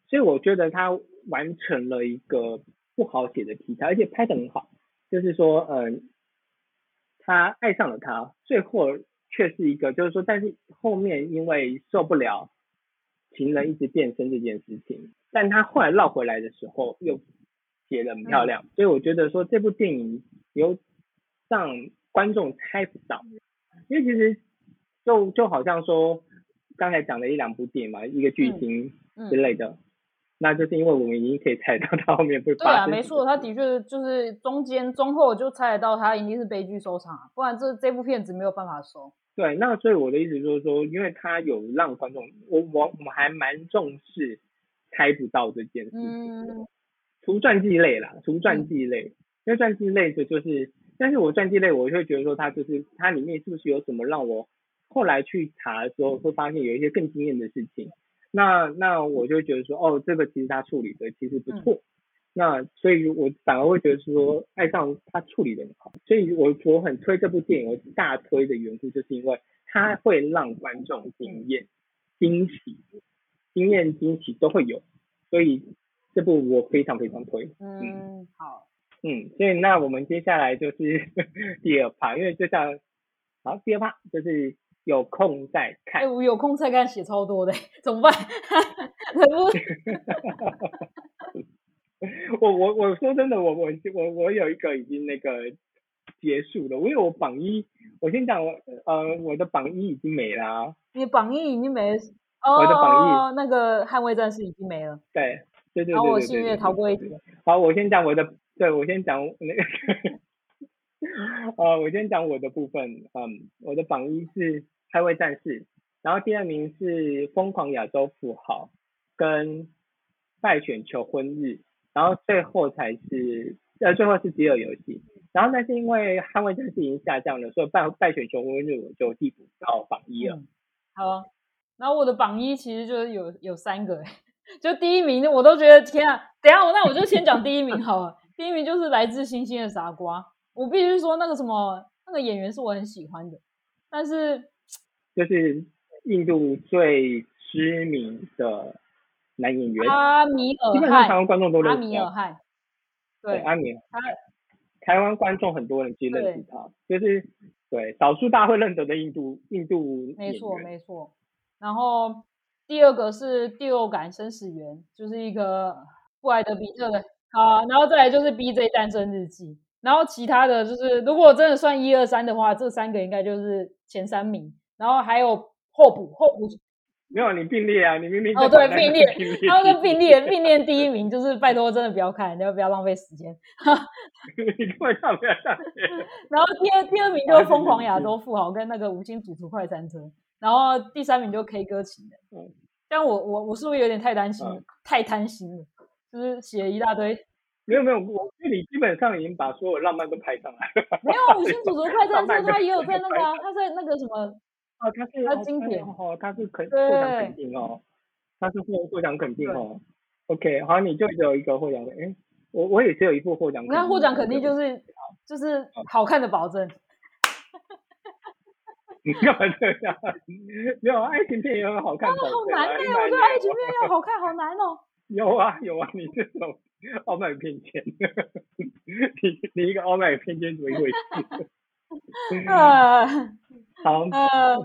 [0.09, 0.91] 所以我觉得他
[1.29, 2.61] 完成了一个
[2.95, 4.69] 不好写的题材，而且拍得很好。
[5.09, 6.09] 就是说，嗯、
[7.19, 8.97] 他爱上了他，最后
[9.29, 12.51] 却是一个，就是说，但是后面因为受不了
[13.31, 17.19] 情人一直变身这件事情，但他后来绕回来的时候又
[17.87, 20.77] 写得很漂亮，所以我觉得说这部电影有
[21.47, 23.23] 让观众猜不到，
[23.87, 24.37] 因为其实
[25.05, 26.23] 就就好像说
[26.77, 29.29] 刚才讲的一两部电影嘛，一个巨星嗯。
[29.29, 29.77] 之类的，
[30.41, 39.11] 那就是因为我们已经可以猜到他后面会对啊，没错，他的确就是中间中后就猜得到他一定是悲剧收场啊，不然这这部片子没有办法收。
[39.35, 44.39] 对，那所以我的意思就是说，因为他有让观众，我我我们还蛮重视
[44.91, 46.45] 猜不到这件事情。
[46.45, 46.67] 嗯，
[47.21, 49.13] 除传记类啦，除传记类，
[49.45, 54.47] 因为传记类的就是，但是我传记类我会觉得说它就是它里面是不是有什么让我
[54.87, 57.89] 后来去查的时候会发现有一些更惊艳的事情，
[58.31, 61.81] 那那我就觉得说哦，这个其实他处理的其实不错，
[62.33, 71.67] 那所以我反而会觉得说爱上他处理的很好，所以我我很推这部电影，我大推的缘故就是因为它会让观众惊艳、
[72.19, 72.77] 惊喜、
[73.53, 74.81] 惊艳、惊喜都会有，
[75.29, 75.63] 所以
[76.13, 77.49] 这部我非常非常推。
[77.59, 78.67] 嗯，好，
[79.03, 81.09] 嗯，所以那我们接下来就是
[81.63, 82.79] 第二趴，因为就像
[83.43, 86.13] 好第二趴就是有空再哎、看。
[86.13, 88.13] 我有空再看写超多的， 怎么办？
[92.39, 95.31] 我我我说真的，我我我我有一个已经那个
[96.21, 97.67] 结束了，因为我榜一，
[97.99, 98.53] 我先讲我
[98.85, 101.97] 呃我的榜一已经没了、啊，你榜一已经没了，
[102.57, 105.41] 我的榜一哦，那个捍卫战士已经没了，对
[105.73, 107.19] 对对对然后我幸运地逃过一对劫。
[107.45, 109.61] 好，我先讲我的，对我先讲那个，
[111.59, 114.61] 呃，我先讲我的部分，嗯，我的榜一是
[114.93, 115.61] 《捍卫战士》，
[116.01, 118.69] 然后第二名是《疯狂亚洲富豪》
[119.17, 119.65] 跟
[120.39, 121.45] 《败选求婚日》，
[121.93, 124.81] 然后最后才是呃最后是《饥饿游戏》，
[125.33, 130.39] 然后但是因为《捍卫战士》已经下降了，所以《败败选求婚日》我就递补到榜一了。
[130.93, 131.25] 好。
[131.77, 134.03] 然后我的榜一其实就是有有三个，
[134.61, 136.21] 就第一名我都觉得天啊！
[136.41, 138.17] 等下我那我就先讲第一名好了。
[138.35, 143.39] 第一名就是来自星星的傻瓜，我必须说那个什么那个演员是我很喜欢的，
[143.89, 144.49] 但是
[145.15, 145.65] 就是
[146.03, 148.75] 印度最知名的
[149.35, 151.87] 男演员，阿米尔基本上台，湾观众都认阿识他。
[151.87, 152.37] 米尔汗，
[153.21, 153.99] 对，阿米尔，他
[154.81, 157.29] 台湾观众很多人其实认识他，就是
[157.69, 161.13] 对少数大会认得的印度印度没错没错。
[161.59, 162.23] 然后
[162.67, 165.75] 第二个是第六感生死缘，就是一个
[166.21, 175.35] 布莱德比特的，好，然后再来就是 BJ 诞生日记，然后其他的就是如果真的算一二三的话，这三个应该就是前三名，然后还有
[175.71, 176.49] 候补候补
[177.11, 179.03] 没有你并列啊，你明明哦对并列
[179.47, 183.35] 他们跟并列 并列第一名，就是拜托真的不要看，你要不要浪费时间。
[184.37, 185.57] 你根本上不要上。
[186.29, 189.99] 然后第二第二名就是疯狂亚洲富豪跟那个五星主厨快餐车，
[190.39, 192.19] 然后第三名就 K 歌情人。
[192.31, 192.51] 嗯
[192.91, 194.47] 但我我我是不是有点太担心？
[194.47, 195.65] 嗯太贪心了，
[196.11, 197.15] 就是写了一大堆。
[197.69, 200.99] 没有没有，我觉得你基本上已经把所有浪漫都拍上来了。
[201.03, 204.17] 没有 五星主厨快餐车，他也有在那个啊，他在那个什么，
[204.79, 207.81] 哦，他是他哦经典哦，他是肯对获奖肯定哦，
[208.39, 209.79] 他是获获奖肯定哦。
[210.27, 212.15] OK，好，你就只有一个获奖的，哎，
[212.51, 213.73] 我我也只有一部获奖肯定。
[213.73, 214.81] 你看获奖肯定就是
[215.27, 216.67] 就是好看的保证。
[219.01, 219.95] 你干嘛这样？
[220.81, 222.15] 没有爱情片也很好看，好
[222.51, 224.79] 难哎、哎、我觉得爱情片要好看好难哦。
[225.07, 226.57] 有啊有啊，你这种
[227.05, 231.47] 傲慢与偏见，你 你一个傲慢与偏见怎么一回事？
[232.47, 233.05] 呃
[233.83, 234.63] 好，呃，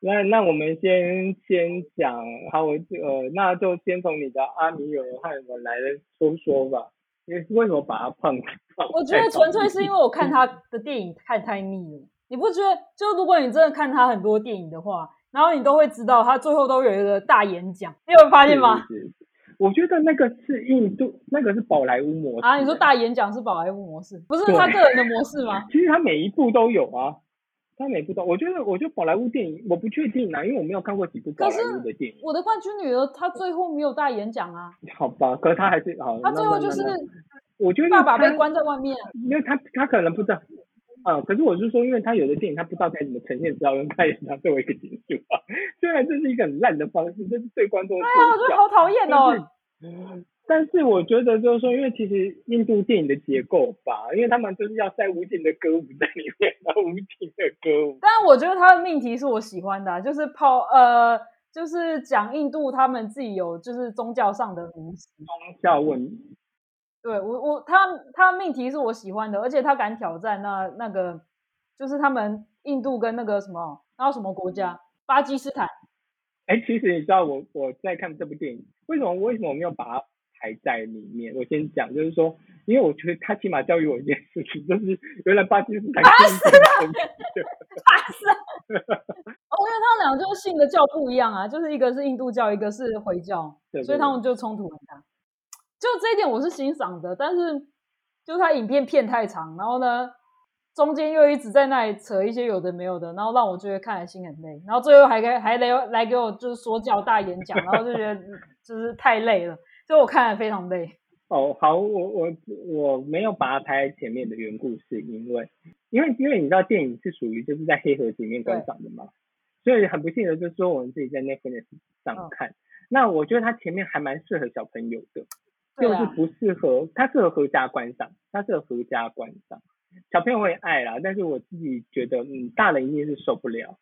[0.00, 5.72] 那那我们先先讲，好，我呃，那就先从你的阿米尔汗我来
[6.18, 6.90] 说说吧。
[7.26, 8.36] 因为为什么把他放？
[8.76, 12.08] 放我觉得纯粹是因为我看他的电影看太腻了。
[12.28, 12.76] 你不觉得？
[12.96, 18.84] 就如果你真的看他很多电影的话，然后你都会知道他最后都有一个大演讲，你有发现吗？
[18.88, 19.14] 是是是
[19.62, 22.46] 我觉得那个是印度，那个是宝莱坞模式。
[22.46, 25.62] 啊，你说大演讲是宝莱坞模式，不是他个人的模式吗？
[25.70, 27.14] 其实他每一部都有啊，
[27.76, 32.18] 他每一部都，我觉得，我觉得宝莱坞电影我不确定啊，因为我没有看过几部宝莱坞的电影。
[32.24, 36.18] 我的冠军女儿她最后没有大演讲啊，好吧，可是他还是好。
[36.20, 36.82] 她最后就是
[37.58, 39.10] 我觉得爸爸被关在外面啊。
[39.28, 40.40] 因为他他可能不知道
[41.04, 45.40] 啊、可是我是说，因为他有的电影他不知道该怎么呈现，只好用拍演讲作为一个结束啊。
[45.80, 49.48] 虽然这是一个很烂的方式，这是对观众的哎呀，我觉得好讨厌但哦。
[50.44, 57.98] 但是我觉得就是说，因为其实印度电影的结构吧，因为他们就是要塞无尽的歌舞在里面，然后无尽的歌舞。
[58.00, 61.18] 但我觉得他的命题是我喜欢的啊、就是抛呃，
[61.52, 65.08] 就是讲印度他们自己有就是宗教上的迷思。
[65.18, 65.26] 宗
[65.62, 66.10] 教问
[67.02, 71.20] 对我我他他的命题是我喜欢的，而且他敢挑战那那个
[71.76, 75.68] 就是他们印度跟那个什么，然后什么国家巴基斯坦，
[76.46, 80.04] 哎，其实你知道我我在看这部电影，为什么为什么我没有把它
[80.38, 81.34] 排在里面？
[81.34, 82.36] 我先讲，就是说，
[82.66, 86.86] 因为我觉得他起码教育我一件事情，就是原来巴基斯坦跟印度是同
[89.50, 95.02] 哦，因为他们俩就是信的教不一样啊，就是一个是印度教，一个是回教，对所以他们就冲突很大。
[95.82, 97.58] 就这一点我是欣赏的，但是
[98.24, 100.08] 就是他影片片太长，然后呢
[100.76, 108.14] 中间又一直在那里扯一些有的没有的，然后让我觉得看了心很累，然后最后还给还来来给我就是说教大演讲，然后就觉得
[108.62, 111.00] 就是太累了，所以我看了非常累。
[111.26, 112.28] 哦，好，我我
[112.68, 115.48] 我没有把它排在前面的缘故是因为，
[115.90, 119.08] 因为因为你知道电影是属于就是在黑盒子里面观赏的嘛，
[119.64, 121.64] 所以很不幸的就是说我们自己在 Netflix
[122.04, 122.54] 上嗯看，
[122.88, 125.24] 那我觉得它前面还蛮适合小朋友的，
[125.80, 129.60] 就是不适合，它适合合家观赏，它适合合家观赏，
[130.10, 133.78] 小朋友会爱啦，但是我自己觉得，嗯，大人一定是受不了，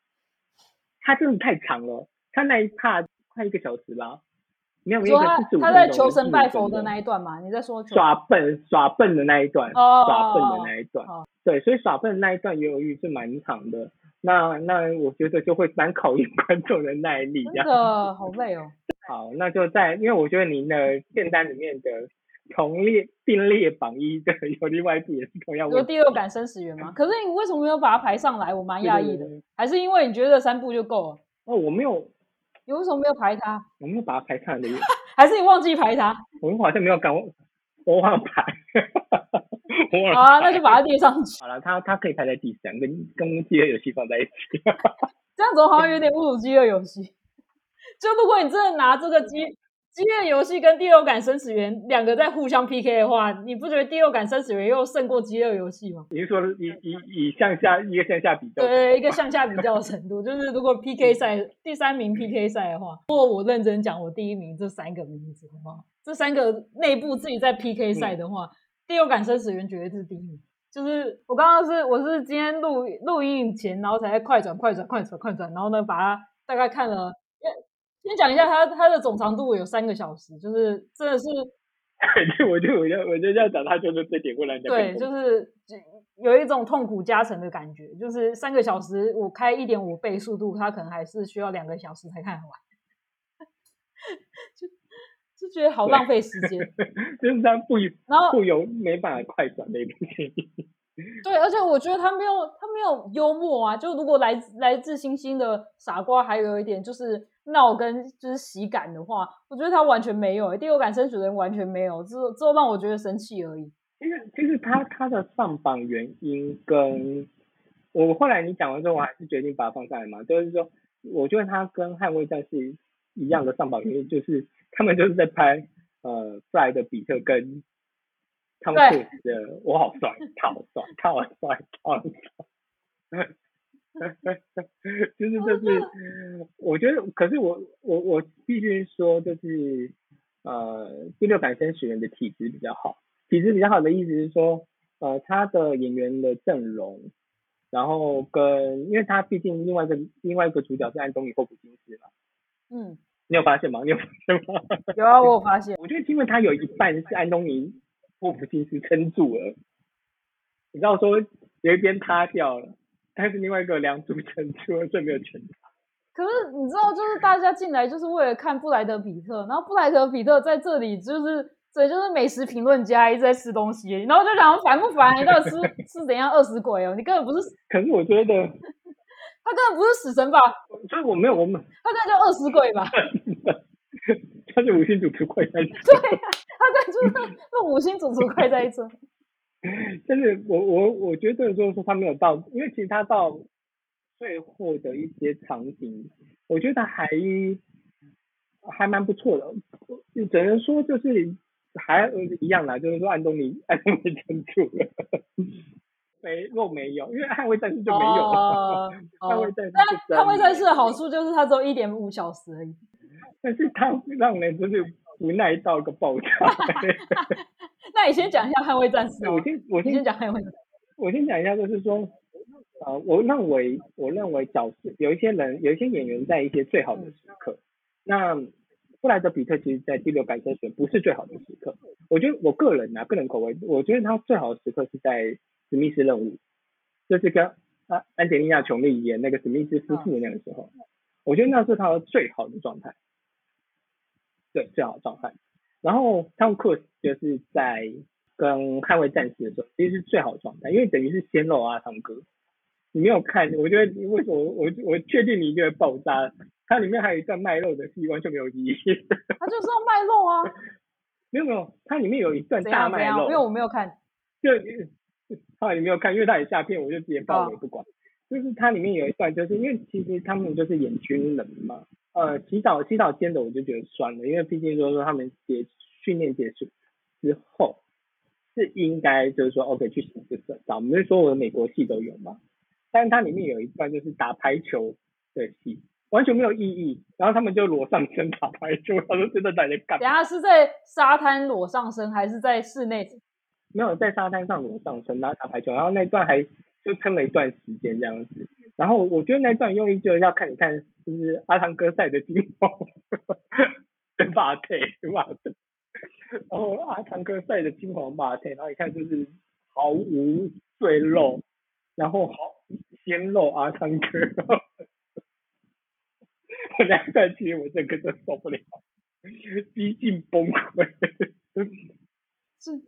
[1.00, 4.20] 它真的太长了，它那一趴快一个小时吧，
[4.84, 6.96] 没有没有说他他在求神拜佛的那。
[6.98, 13.90] 一段嘛，你在说耍笨耍笨的那一段，哦耍笨的那一段，哦对，所以耍笨的那一段犹豫是蛮长的。
[14.22, 17.64] 那那我觉得就会蛮考验观众的耐力，这真。
[17.64, 18.70] 的好累哦。
[19.10, 21.90] 好，那就在，因为我觉得您的片单里面的
[22.54, 25.88] 同列并列榜一的有另外一部也是同样有问题。
[25.88, 26.92] 第六感生死缘吗？
[26.94, 28.54] 可是你为什么没有把它排上来？
[28.54, 31.18] 我蛮讶异的还是因为你觉得三部就够了？
[31.46, 32.08] 哦，我没有，
[32.66, 33.60] 你为什么没有排它？
[33.80, 34.68] 我没有把它排上来
[35.16, 36.16] 还是你忘记排它？
[36.40, 37.28] 我好像没有搞，我
[37.86, 38.44] 我忘了排，
[39.90, 41.42] 我忘了好啊，那就把它列上去。
[41.42, 44.30] 好了，它它可以排在第三，跟跟《饥饿游戏》放在一起。
[45.34, 47.12] 这样子我好像有点侮辱饥饿游戏。
[48.00, 49.36] 就如果你真的拿这个饥
[49.92, 56.06] 饥饿游戏跟第六感生死缘两个在互相 PK 的话，你不觉得第六感生死缘又胜过饥饿游戏吗？
[56.10, 58.62] 你是说以以以向下一个向下比较？
[58.62, 65.76] 对，一个向下比较的程度，就是如果 PK 赛第三名 PK 赛的话，如果我认真讲我第一名这三个名字，的话？
[66.04, 68.48] 这三个内部自己在 PK 赛的话，
[68.86, 70.40] 第六感生死缘绝对是第一名。
[70.72, 77.12] 就是我刚刚是我是今天录录音前，然后才快转快转快转快转，然后呢把它大概看了。
[78.02, 81.26] 先讲一下它它的总长度有三个小时，就是真的是
[82.38, 85.52] 对，我就我就我就这样讲，他就是这点会让人家对，就是
[86.16, 92.44] 有一种痛苦加成的感觉，就是三个小时我开一点五倍速度，它可能还是需要两个小时才看完，
[94.56, 94.66] 就
[95.36, 96.58] 就觉得好浪费时间。
[97.20, 100.50] 就是他不然后不由没办法快转的一部电影。
[101.22, 113.72] 对，而且我觉得他没有他没有幽默啊，就如果来自来自星星的傻瓜还有一点就是闹跟就是喜感的话，我觉得他完全没有、欸，第六感生死人完全没有，只有只有让我觉得生气而已。
[113.98, 117.28] 其实其实他他的上榜原因跟
[117.92, 120.70] 我后来你讲完之后，我还是决定把它放上来嘛，就是说，
[121.02, 122.76] 我觉得他跟捍卫战士
[123.14, 125.66] 一样的上榜原因，就是他们就是在拍
[126.02, 127.62] 呃布莱德比特跟
[128.60, 132.10] 汤姆克的我好帅，他好帅，他好帅，他好帅。
[135.18, 135.80] 就 是就是，
[136.58, 139.92] 我觉得，可是我我我必须说，就是
[140.42, 142.98] 呃，第六感生死人的体质比较好，
[143.28, 144.66] 体质比较好的意思是说，
[144.98, 147.10] 呃，他的演员的阵容，
[147.70, 152.08] 然后跟，因为他毕竟另外一个另外一个主角是安东尼霍普金斯嘛，
[152.70, 152.98] 嗯，
[153.28, 153.82] 你有发现吗？
[153.84, 154.60] 你有发现吗？
[154.96, 157.74] 有啊，我有发现，我觉得因为他有一半是安东尼
[158.18, 159.54] 霍普金斯撑住了，
[160.72, 161.20] 你知道说
[161.62, 162.74] 有一边塌掉了，
[163.14, 165.69] 但是另外一个梁柱撑住了，这没有全塌。
[166.12, 171.42] 可是你知道，就是大家进来就是为了看布莱德比特，然后布莱德比特在这里就是，
[171.74, 175.16] 对，就是美食评论家一直在吃东西，然后就想烦不烦？
[175.20, 175.50] 你到底吃
[175.86, 176.94] 吃怎样饿死鬼哦？
[176.96, 178.34] 你根本不是，可是我觉得，
[179.44, 180.38] 他根本不是死神吧？
[180.88, 182.84] 所以我没有我们，他根本就饿死鬼吧？
[184.54, 188.82] 他是五星主厨快餐车，他根本就是 那五星主厨快在一车。
[190.08, 193.38] 但是我我我觉得就是说他没有到，因为其实他到
[194.20, 196.10] 最后的一些场景，
[196.46, 197.08] 我觉得还
[198.60, 201.34] 还蛮不错的，只能说就是
[201.86, 202.06] 还
[202.42, 204.86] 一样啦，就是说安东尼安东尼撑住了，
[206.20, 209.72] 没若没有，因为捍卫战士就没有了，哦捍卫哦，战士
[210.10, 212.76] 但捍卫战士的好处就是它只有一点五小时而已。
[213.40, 214.84] 但是它让人就是
[215.18, 216.28] 无奈到一个爆炸。
[217.94, 220.58] 那你先讲一下捍卫战士哦我，先我先讲捍卫战士。
[220.98, 222.06] 我先讲一下，就是说，
[222.84, 227.58] 呃，我认为我认为角色有一些人有一些演员在一些最好的时刻，
[228.04, 228.34] 那
[229.02, 231.76] 布莱德比特其实在第六感生选不是最好的时刻，
[232.08, 235.38] 我觉得我个人啊个人口味，我觉得他最好的时刻是在
[235.68, 236.38] 史密斯任务，
[237.06, 237.52] 就是跟
[237.86, 240.70] 安安吉丽娜琼丽演那个史密斯夫妇的那个时候，
[241.22, 242.94] 我觉得那是他的最好的状态，
[244.54, 245.34] 对，最好的状态。
[245.82, 247.92] 然后汤姆克斯就是在
[248.36, 252.22] 跟捍卫战士的时候，其实是最好的状态，因为等于是鲜肉啊，汤哥。
[252.92, 256.32] 你没有看，我觉得你为什么我我确定你一定会爆炸？
[256.66, 258.74] 它里面还有一段卖肉的戏，完全没有意义。
[259.38, 260.54] 它就是要卖肉啊，
[261.30, 263.30] 没有没有，它里面有一段大卖样怎样？
[263.32, 263.98] 因为，我没有看。
[264.42, 264.50] 就
[265.58, 267.84] 后来你没有看，因为它也下片，我就直接爆了，不管。
[268.28, 275.66] 就是它里面有一段，就是因为其实他们就是演军人嘛，呃，洗澡洗澡间的我就觉得算了，因为毕竟说说他们结
[276.04, 276.68] 训练结束
[277.20, 277.82] 之后
[278.54, 282.38] 是应该就是说 OK 去洗个澡，我们就说我的美国戏都有嘛，
[282.92, 284.94] 但是它里面有一段就是打排球
[285.34, 293.08] 的戏，完全没有意义，然后他们就裸上身打排球，他说真的在那干等下是在沙滩裸上身，还是在室内？
[293.72, 298.48] 没有在沙滩上裸上身，然后打排球，然后那段还就撑了一段时间这样子。
[298.76, 302.72] 然后我觉得那段用意就是要看一看，就是阿汤哥赛的金黄，
[304.16, 304.80] 跟马腿
[305.12, 305.54] 马腿，
[306.50, 309.28] 然后阿汤哥赛的金黄马腿，然后一看就是
[309.68, 311.40] 毫无赘肉，
[311.94, 312.34] 然后好
[313.10, 314.06] 鲜肉阿汤哥，
[316.78, 318.60] 我那一段其实我整个都受不了，
[319.74, 320.88] 逼近崩溃。
[322.60, 322.80] 是。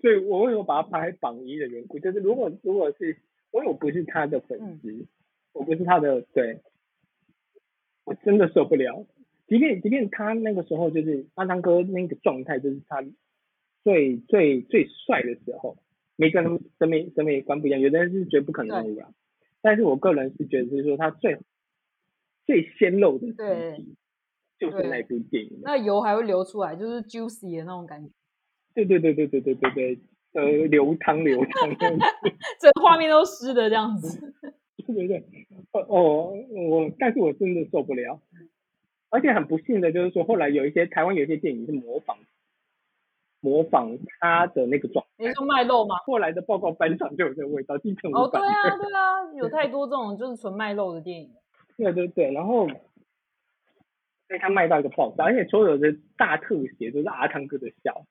[0.00, 3.08] 所以我为什么把它排榜一的缘故，就是如果如果是
[3.52, 5.06] 因为我不是他的粉丝，
[5.52, 6.60] 我不是他的对，
[8.04, 9.06] 我真的受不了。
[9.46, 13.02] 即便即便他那个时候就是阿汤哥那个状态，就是他
[13.82, 15.78] 最最最帅的时候，
[16.16, 19.10] 每个人审美审美观不一样，有的人是觉得不可能的啊，
[19.64, 21.38] 但是我个人是觉得就是说他最
[22.44, 23.96] 最鲜肉的对时期
[24.58, 25.60] 就是那部电影。
[25.62, 28.10] 那油还会流出来，就是 juicy 的那种感觉，
[28.74, 29.98] 对对对对对对对对，
[30.34, 31.70] 呃，流汤流汤。
[32.60, 34.34] 整个画面都湿的这样子。
[34.86, 36.34] 对对对，哦哦，
[36.68, 38.20] 我但是我真的受不了，
[39.08, 42.18] 而且很不幸的就是说，后来有一些台湾有一些电影是模仿
[43.44, 45.96] 模仿他的那个状态，你说卖肉吗？
[46.06, 51.30] 后来的报告班长就有这个味道，金城哦，对啊，对啊，有太多这种就是纯卖肉的电影。
[51.76, 52.66] 对对对，然后
[54.26, 58.06] 被他卖到一个爆炸，而且所有的大特写都是阿汤哥的笑，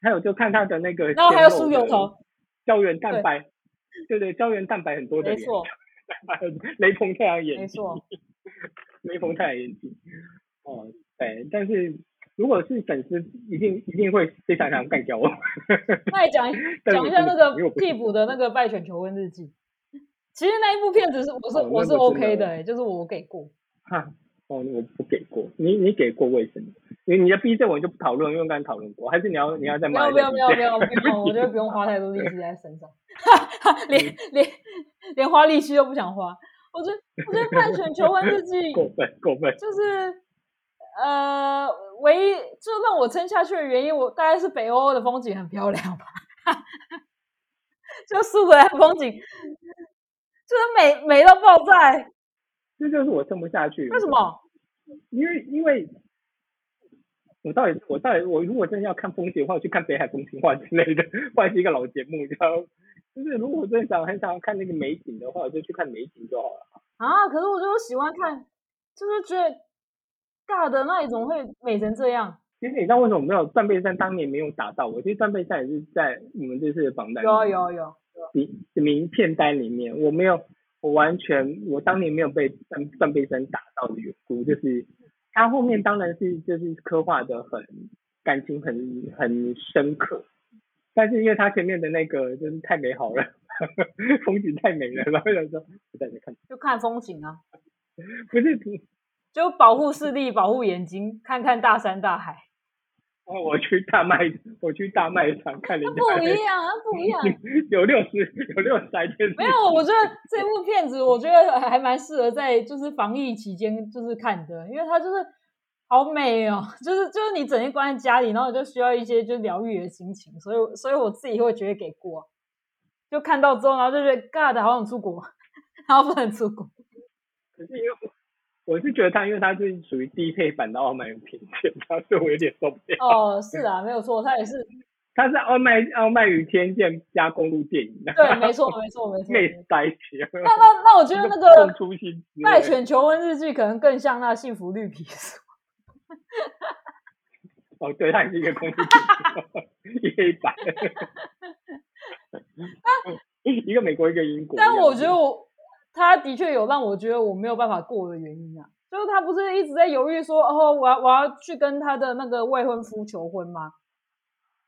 [0.00, 2.16] 还有就看他的那个，然后还有酥油头，
[2.64, 3.40] 胶原蛋白，
[4.08, 4.20] 对。
[4.20, 5.64] 对，胶原蛋白很多的脸，没错，
[6.78, 8.06] 雷朋太阳眼镜，没错，
[9.02, 9.96] 雷朋太阳眼镜，
[10.62, 10.86] 哦，
[11.18, 11.98] 对，但是
[12.38, 13.18] 如果是粉丝，
[13.50, 15.28] 一定一定会非常想干掉我。
[16.12, 16.46] 那你讲
[16.84, 19.46] 但讲一下那个替补的那个《败犬求婚日记》，
[20.32, 23.50] 其实那一部片子是我是、哦我是 OK 的的、欸，就是我给过。
[23.82, 24.06] 哈，
[24.46, 26.66] 哦，我不给过，你你给过为什么？
[27.06, 32.88] 因为你的 B 证我就不讨论，因为刚才讨论过，还是你要你要再骂一下不要不要不要不要， 我觉得不用花太多力气在身上，
[33.88, 34.00] 连
[34.32, 34.46] 连
[35.16, 36.36] 连花力气都不想花。
[36.72, 39.52] 我觉得我觉得《拜犬求婚日记》过分过分。
[39.56, 40.14] 就是
[41.00, 41.68] 呃，
[42.00, 46.06] 唯一就让我撑下去的原因，我大概是北欧的风景很漂亮吧，
[48.08, 52.10] 就苏格兰风景，就是美美到爆炸欸。
[52.78, 53.88] 这就是我撑不下去。
[53.88, 54.06] 为什？
[54.06, 54.40] 么？
[55.10, 55.88] 因为因为
[57.42, 61.04] 我到底我到底我如果真的要看风景的话，我去看北海风情画之类的，
[61.36, 62.64] 或者是一个老节目，你知道吗？
[63.14, 66.82] 就是如果我真的想很想要看那个美景的话，我就去看美景就好了。
[66.98, 67.28] 啊？
[67.28, 68.46] 可是我就喜欢看，
[68.96, 69.56] 就是觉得
[70.48, 72.38] 尬的那你怎么会美成这样？
[72.60, 75.00] 其实你知道为什么没有断背山当年没有打到我？
[75.02, 77.94] 其实断背山也是在我们这次的榜单有啊有啊有啊，
[78.32, 80.40] 名名片单里面，我没有，
[80.80, 84.86] 我完全我当年没有被断断背山打到的缘故，就是
[85.32, 87.64] 他后面当然是就是刻画的很
[88.24, 90.24] 感情很很深刻，
[90.94, 93.22] 但是因为他前面的那个就是太美好了，
[94.26, 97.36] 风景太美了，然后有时候不在这看，就看风景啊，
[98.32, 98.58] 不是
[99.32, 102.36] 就保护视力，保护眼睛，看看大山大海。
[103.24, 104.20] 哦，我去大卖
[104.58, 107.20] 我去大卖场看人家不一样啊，不一样。
[107.68, 108.16] 有六十
[108.56, 115.26] 有六十台电视，没有，我觉得这部片子，我觉得还蛮适合在就是防疫期间就是看的，因为它就是
[115.88, 122.26] 好美哦，就是就是你整天关在家里，然后就需要一些就是疗愈的心情，所以所以我自己会觉得给过，
[123.10, 125.22] 就看到之后，然后就觉得 God 好想出国，
[125.86, 126.64] 然后不能出国。
[127.58, 128.10] 可是因为
[128.68, 132.96] 我我是觉得他，因为他是属于低配版的傲慢与偏见，他所以我有点受不了。
[133.00, 134.66] 哦，是啊，没有错，他也是
[135.16, 139.32] 他是傲慢傲慢与偏见加公路电影，对，没错，没错，没错。
[139.32, 142.44] 内没错塞起，那那那我觉得那送个出新《滋味。
[142.44, 145.40] 拜犬求婚日记》可能更像那幸福绿皮书。
[147.80, 148.86] 哦，对，他也是一个公路电
[149.94, 150.54] 影， 一黑白。
[153.44, 154.58] 一个美国，一个英国。
[154.58, 155.47] 但我觉得我
[155.92, 163.72] 他的确有让我觉得我没有办法过的原因啊，就是他不是一直在犹豫说，哦，我要我要去跟他的那个未婚夫求婚吗？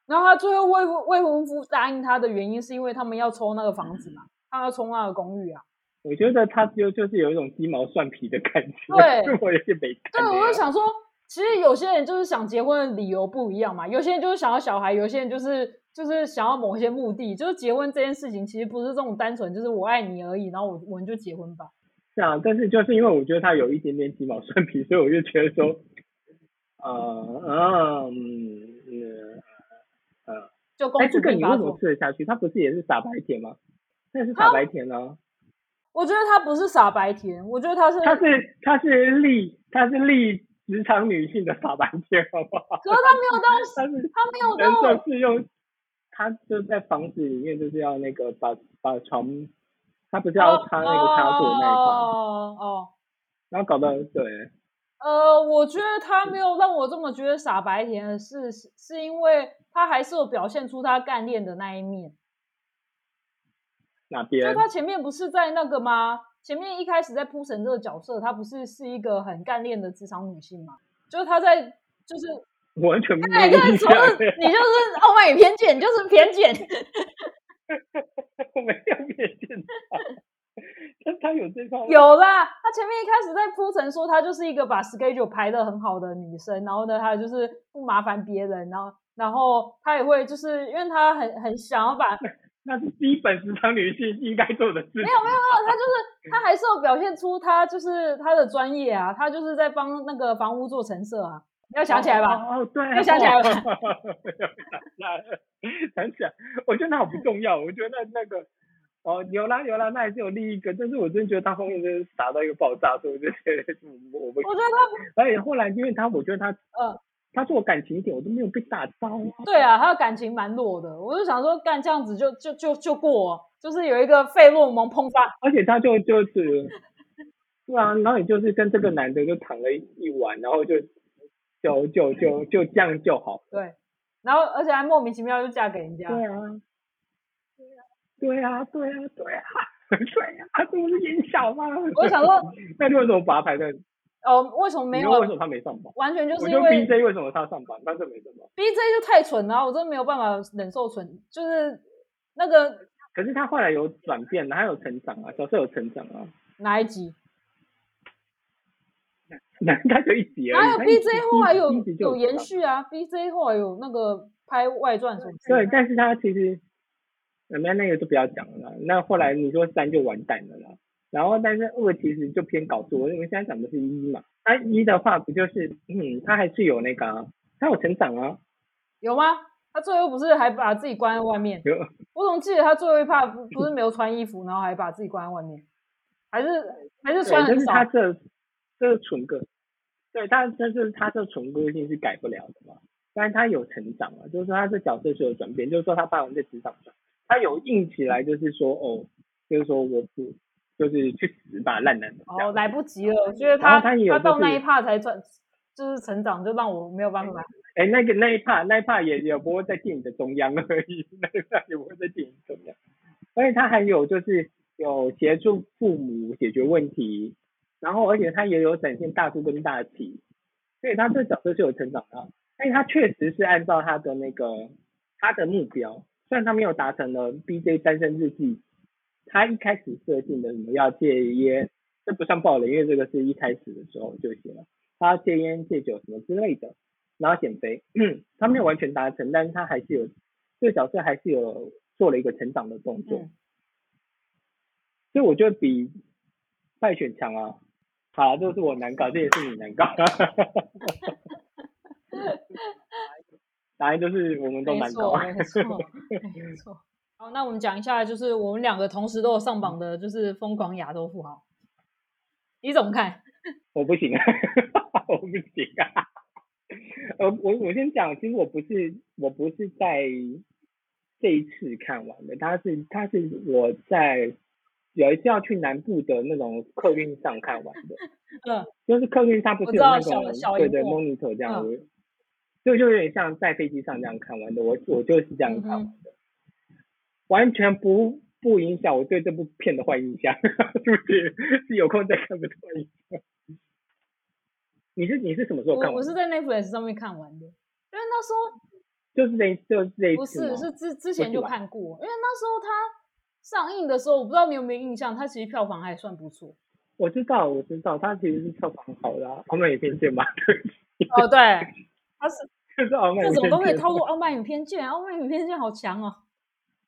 [0.06, 5.62] 然后他最后未婚未婚夫答应他的原因是因为他们要抽那个房子嘛，他要抽那个公寓啊。
[6.02, 10.82] 我觉得他就就是有一种鸡毛蒜皮的感觉，对 我有点没看对，我就想说，
[11.28, 21.66] 其实有些人就是想结婚的理由不一样嘛，有些人就是想要小孩，有些人就是就是想要某些目的，就是结婚这件事情其实不是这种单纯就是我爱你而已，然后我我们就结婚吧。
[22.14, 25.80] 是啊，但是就是因为我觉得他有一点点鸡毛蒜皮，所以我就觉得说，
[26.82, 28.12] 呃，嗯，
[28.90, 29.42] 嗯，
[30.26, 30.34] 呃，哎，
[30.76, 32.24] 就公主这个你为什么吃得下去？
[32.24, 33.56] 他不是也是傻白甜吗？
[34.12, 35.16] 那是傻白甜啊，
[35.92, 42.80] 我觉得他不是傻白甜，我觉得他是，他是他是立他是立职场女性的傻白甜，好不好？
[42.82, 45.44] 可是他没有到， 他他没有人到设是用，
[46.20, 49.26] 他就在房子里面就是要那个把把床，
[50.10, 52.88] 他不是要插那个插座那一块，哦哦，
[53.48, 54.50] 然后搞到对，
[54.98, 62.12] 呃，我觉得他没有让我这么觉得傻白甜的是，是是因为他还是有表现出他干练的那一面。
[64.08, 64.52] 哪边？
[64.52, 66.20] 就他前面不是在那个吗？
[66.42, 70.76] 前面一开始在铺陈这个角色，她不是是一个很干练的职场女性吗？
[71.08, 72.44] 就是她在，就是我
[72.82, 73.90] 完全没印象，
[74.38, 76.54] 你就是傲慢与偏见，你就是偏见。
[78.54, 79.98] 我没有偏见他，
[81.04, 92.18] 但他有这方面有啦，他前面一开始在铺陈说她就是一个把 schedule 排的很好的女生，然后呢，她就是不麻烦别人，然后然后她也会就是因为她很很想要把
[92.64, 95.02] 那是基本职场女性应该做的事情。
[95.02, 101.40] 没有没有没有，她就是她还是有表现出她就是她的专业啊，她就是在帮那个房屋做陈设啊，
[101.70, 102.34] 你要想起来吧？
[102.34, 103.32] 哦，哦对，要想起来
[105.94, 106.32] 想起来
[106.66, 108.46] 我觉得那好不重要，我觉得那那个。
[109.02, 113.64] 哦，有啦有啦，那还是有另一个，但是我真的觉得他后面真是傻到一个爆炸，所以我就觉得
[114.12, 114.66] 我我不，我觉得
[115.16, 117.00] 他而且后来因为他，我觉得他呃，
[117.32, 119.40] 他做感情一点我都没有被打到啊。
[119.46, 126.68] 对啊，他的感情蛮弱的，我就想说干这样子就就就就过，就是有一个费洛蒙碰发，而且他就就是，
[127.66, 130.74] 对啊，然后你就是跟这个男的就躺了一晚，然后就
[131.62, 133.42] 就就就就这样就好。
[133.50, 133.74] 对，
[134.22, 136.32] 然后而且还莫名其妙就嫁给人家，对啊，
[138.18, 139.42] 对啊，对啊，对啊，
[139.90, 141.64] 对啊，这不是演小吗？
[141.96, 142.40] 我想说，
[142.78, 143.72] 那你为什么把他排在？
[144.22, 145.10] 哦，为什么没有？
[145.12, 145.90] 为什么他没上榜？
[145.96, 151.80] 完全就是因为 BJ 为什么他上榜，但是没上榜？BJ 就太蠢了啊、我真的没有办法忍受蠢，就是
[152.34, 152.70] 那个
[153.14, 156.28] 可是他后来有转变，他有成长啊，角色有成长啊。
[156.58, 157.14] 哪一集？
[159.60, 160.66] 那他就一集而已。
[160.66, 166.60] 哪有 BJ 后来有有延续啊？BJ 后来有那个拍外传什么对，但是他其实，
[167.48, 168.74] 那那那个就不要讲了。
[168.86, 170.70] 那后来你说三就完蛋了啦。
[171.10, 174.22] 然后，但是二其实就偏搞作，因为现在讲的是一嘛。
[174.44, 177.26] 那一的话，不就是，嗯，他还是有那个、啊，
[177.58, 178.38] 他有成长啊，
[179.00, 179.24] 有吗？
[179.72, 181.60] 他最后不是还把自己关在外面？
[181.64, 181.74] 有
[182.14, 185.62] 我怎么记得他最后一怕不不是没有穿衣服，然后还把自己关在外面？
[186.30, 186.48] 还是
[187.02, 187.72] 还是穿很少？
[187.72, 188.12] 他这
[188.80, 189.44] 这个纯个，
[190.12, 192.78] 对他，但是他这纯个性是改不了的嘛。
[193.12, 196.94] 但是他有成长啊，就是说他这角色是有转变，就是说他爸爸在职场上，
[197.28, 199.04] 他有硬起来，就是说哦，
[199.48, 200.32] 就是说我不，
[200.78, 202.54] 就是去死吧，烂男人哦，样。
[202.54, 203.26] 来不及了。
[203.26, 205.20] 我觉得他他到那一趴才转，
[205.76, 207.44] 就是成长，就让我没有办法。
[207.76, 212.74] 哎，那个那一 part 那一 part 也也不会在电影的中央而已，那一 part 也不会在电影中央。
[213.34, 217.34] 而且他还有就是有协助父母解决问题，
[217.80, 220.20] 然后而且他也有展现大度跟大气，
[220.80, 222.28] 所以他这角色是有成长的。
[222.56, 224.70] 但是他确实是按照他的那个
[225.18, 228.60] 他的目标，虽然他没有达成了 BJ 单身日记，
[229.26, 231.70] 他一开始设定的什么要戒烟，
[232.04, 234.66] 这不算暴雷，因为这个是一开始的时候就写了，
[234.98, 236.74] 他戒烟戒酒什么之类的。
[237.16, 237.82] 然后减肥，
[238.38, 240.08] 他没有完全达成，但是他还是有
[240.58, 243.30] 这个角色还是有做了一个成长的动作，嗯
[245.12, 245.90] 所以我觉得比
[246.78, 247.58] 败选强啊。
[248.12, 249.86] 好，这是我难搞，这也是你难搞。
[253.78, 255.18] 答案就是我们都没难搞错，。
[255.18, 255.62] 没错，
[256.34, 256.78] 没错。
[257.16, 261.30] 好，那我们讲一下，就是我们两个同时都有上榜的，就是《疯狂亚洲富豪》，
[262.60, 263.22] 你怎么看？
[263.72, 264.12] 我不行，
[265.08, 266.08] 我不行啊。
[267.18, 270.02] 呃，我我先讲，其实我不是我不是在
[271.20, 274.34] 这一次看完的，他是他是我在
[274.94, 277.96] 有一次要去南部的那种客运上看完的，
[278.50, 280.22] 嗯，就是客运它不是有那种
[280.56, 281.76] 对对 monitor 这样嗯。
[281.76, 281.88] 子，
[282.64, 286.12] 就就有点像在飞机上这样看完的，我我就是这样看完嗯的，
[287.28, 290.34] 完全不不影响我对这部片的坏印象，
[290.84, 291.34] 是不是？
[291.68, 293.20] 是 有空再看的坏印象。
[294.94, 295.94] 你是你是什么时候看完的？
[295.94, 298.60] 我我是在 Netflix 上面看完的，因为那时候
[299.14, 300.56] 就是这就是这一不次吗？
[300.56, 302.68] 是是之之前就看过，因为那时候它
[303.42, 306.54] 上映的时候，我不知道你有没有印象，它其实票房还算不错。
[306.96, 310.24] 我知道我知道，它其实是票房很好的、啊，傲慢与偏见嘛，
[311.16, 311.38] 哦，对，
[312.18, 316.14] 它是 就是傲慢这种都可以见套路傲慢与偏见，傲慢与偏见好强哦。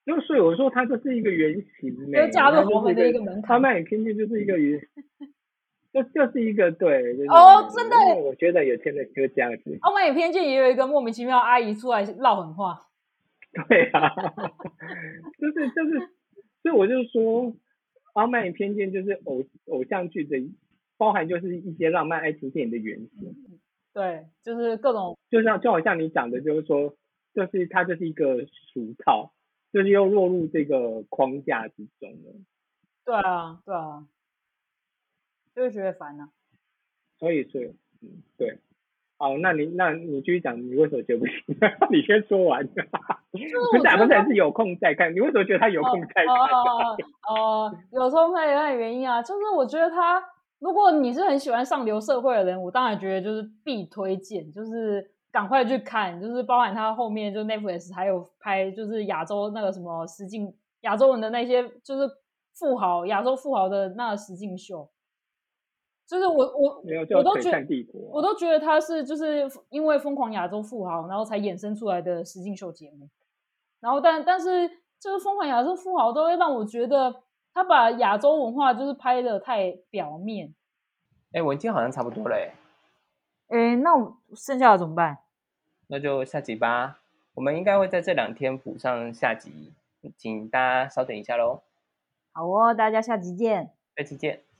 [0.04, 4.80] 就所以我说它就是一个原型呢，就加入我们的一个门槛傲慢与偏见就是一个原，
[5.92, 12.80] 就就是一个对，就是哦真的我觉得有些人就这样子，傲慢与偏见也有一个莫名其妙的阿姨出来唠狠话，
[13.68, 14.10] 对啊，
[15.38, 16.08] 就 是就是，
[16.62, 17.54] 所以我就说，
[18.14, 20.38] 傲慢与偏见就是偶偶像剧的，
[20.96, 23.34] 包含就是一些浪漫爱情电影的元素。
[23.92, 26.96] 对，就是各种就像就好像你讲的，就是说，
[27.34, 29.32] 就是它就是一个俗套，
[29.72, 32.32] 就是又落入这个框架之中了。
[33.04, 34.06] 对啊，对啊，
[35.54, 36.30] 就会觉得烦啊。
[37.18, 38.58] 所以是，嗯，对。
[39.22, 41.34] 好，那你那你继续讲，你为什么觉得不行？
[41.92, 42.66] 你先说完。
[42.66, 42.82] 就
[43.38, 45.14] 是不是啊，我觉得不是，是有空再看。
[45.14, 46.26] 你为什么觉得他有空再看？
[46.26, 46.96] 哦哦
[47.30, 50.20] 哦哦，有空看的原因啊，就是我觉得他，
[50.58, 62.10] 如果你是很喜欢上流社会的人，我当然觉得就是必推荐，就是赶快去看，就是包含他后面就 Netflix 还有拍就是亚洲那个什么实境亚洲人的那些就是
[62.58, 64.90] 富豪亚洲富豪的那个实境秀，
[66.12, 67.66] 就是我我没有我都觉得。
[68.10, 73.08] 我都觉得他是就是因为疯狂亚洲富豪，然后才衍生出来的实境秀节目。
[73.80, 74.68] 然后但但是
[75.00, 77.22] 就是疯狂亚洲富豪都会让我觉得
[77.54, 80.54] 他把亚洲文化就是拍的太表面。
[81.32, 85.16] 哎，文件好像差不多了，哎，诶，那我剩下的怎么办？
[85.86, 87.00] 那就下集吧。
[87.32, 89.72] 我们应该会在这两天补上下集，
[90.18, 91.62] 请大家稍等一下喽。
[92.32, 93.70] 好哦，大家下集见。
[93.96, 94.51] 下期见。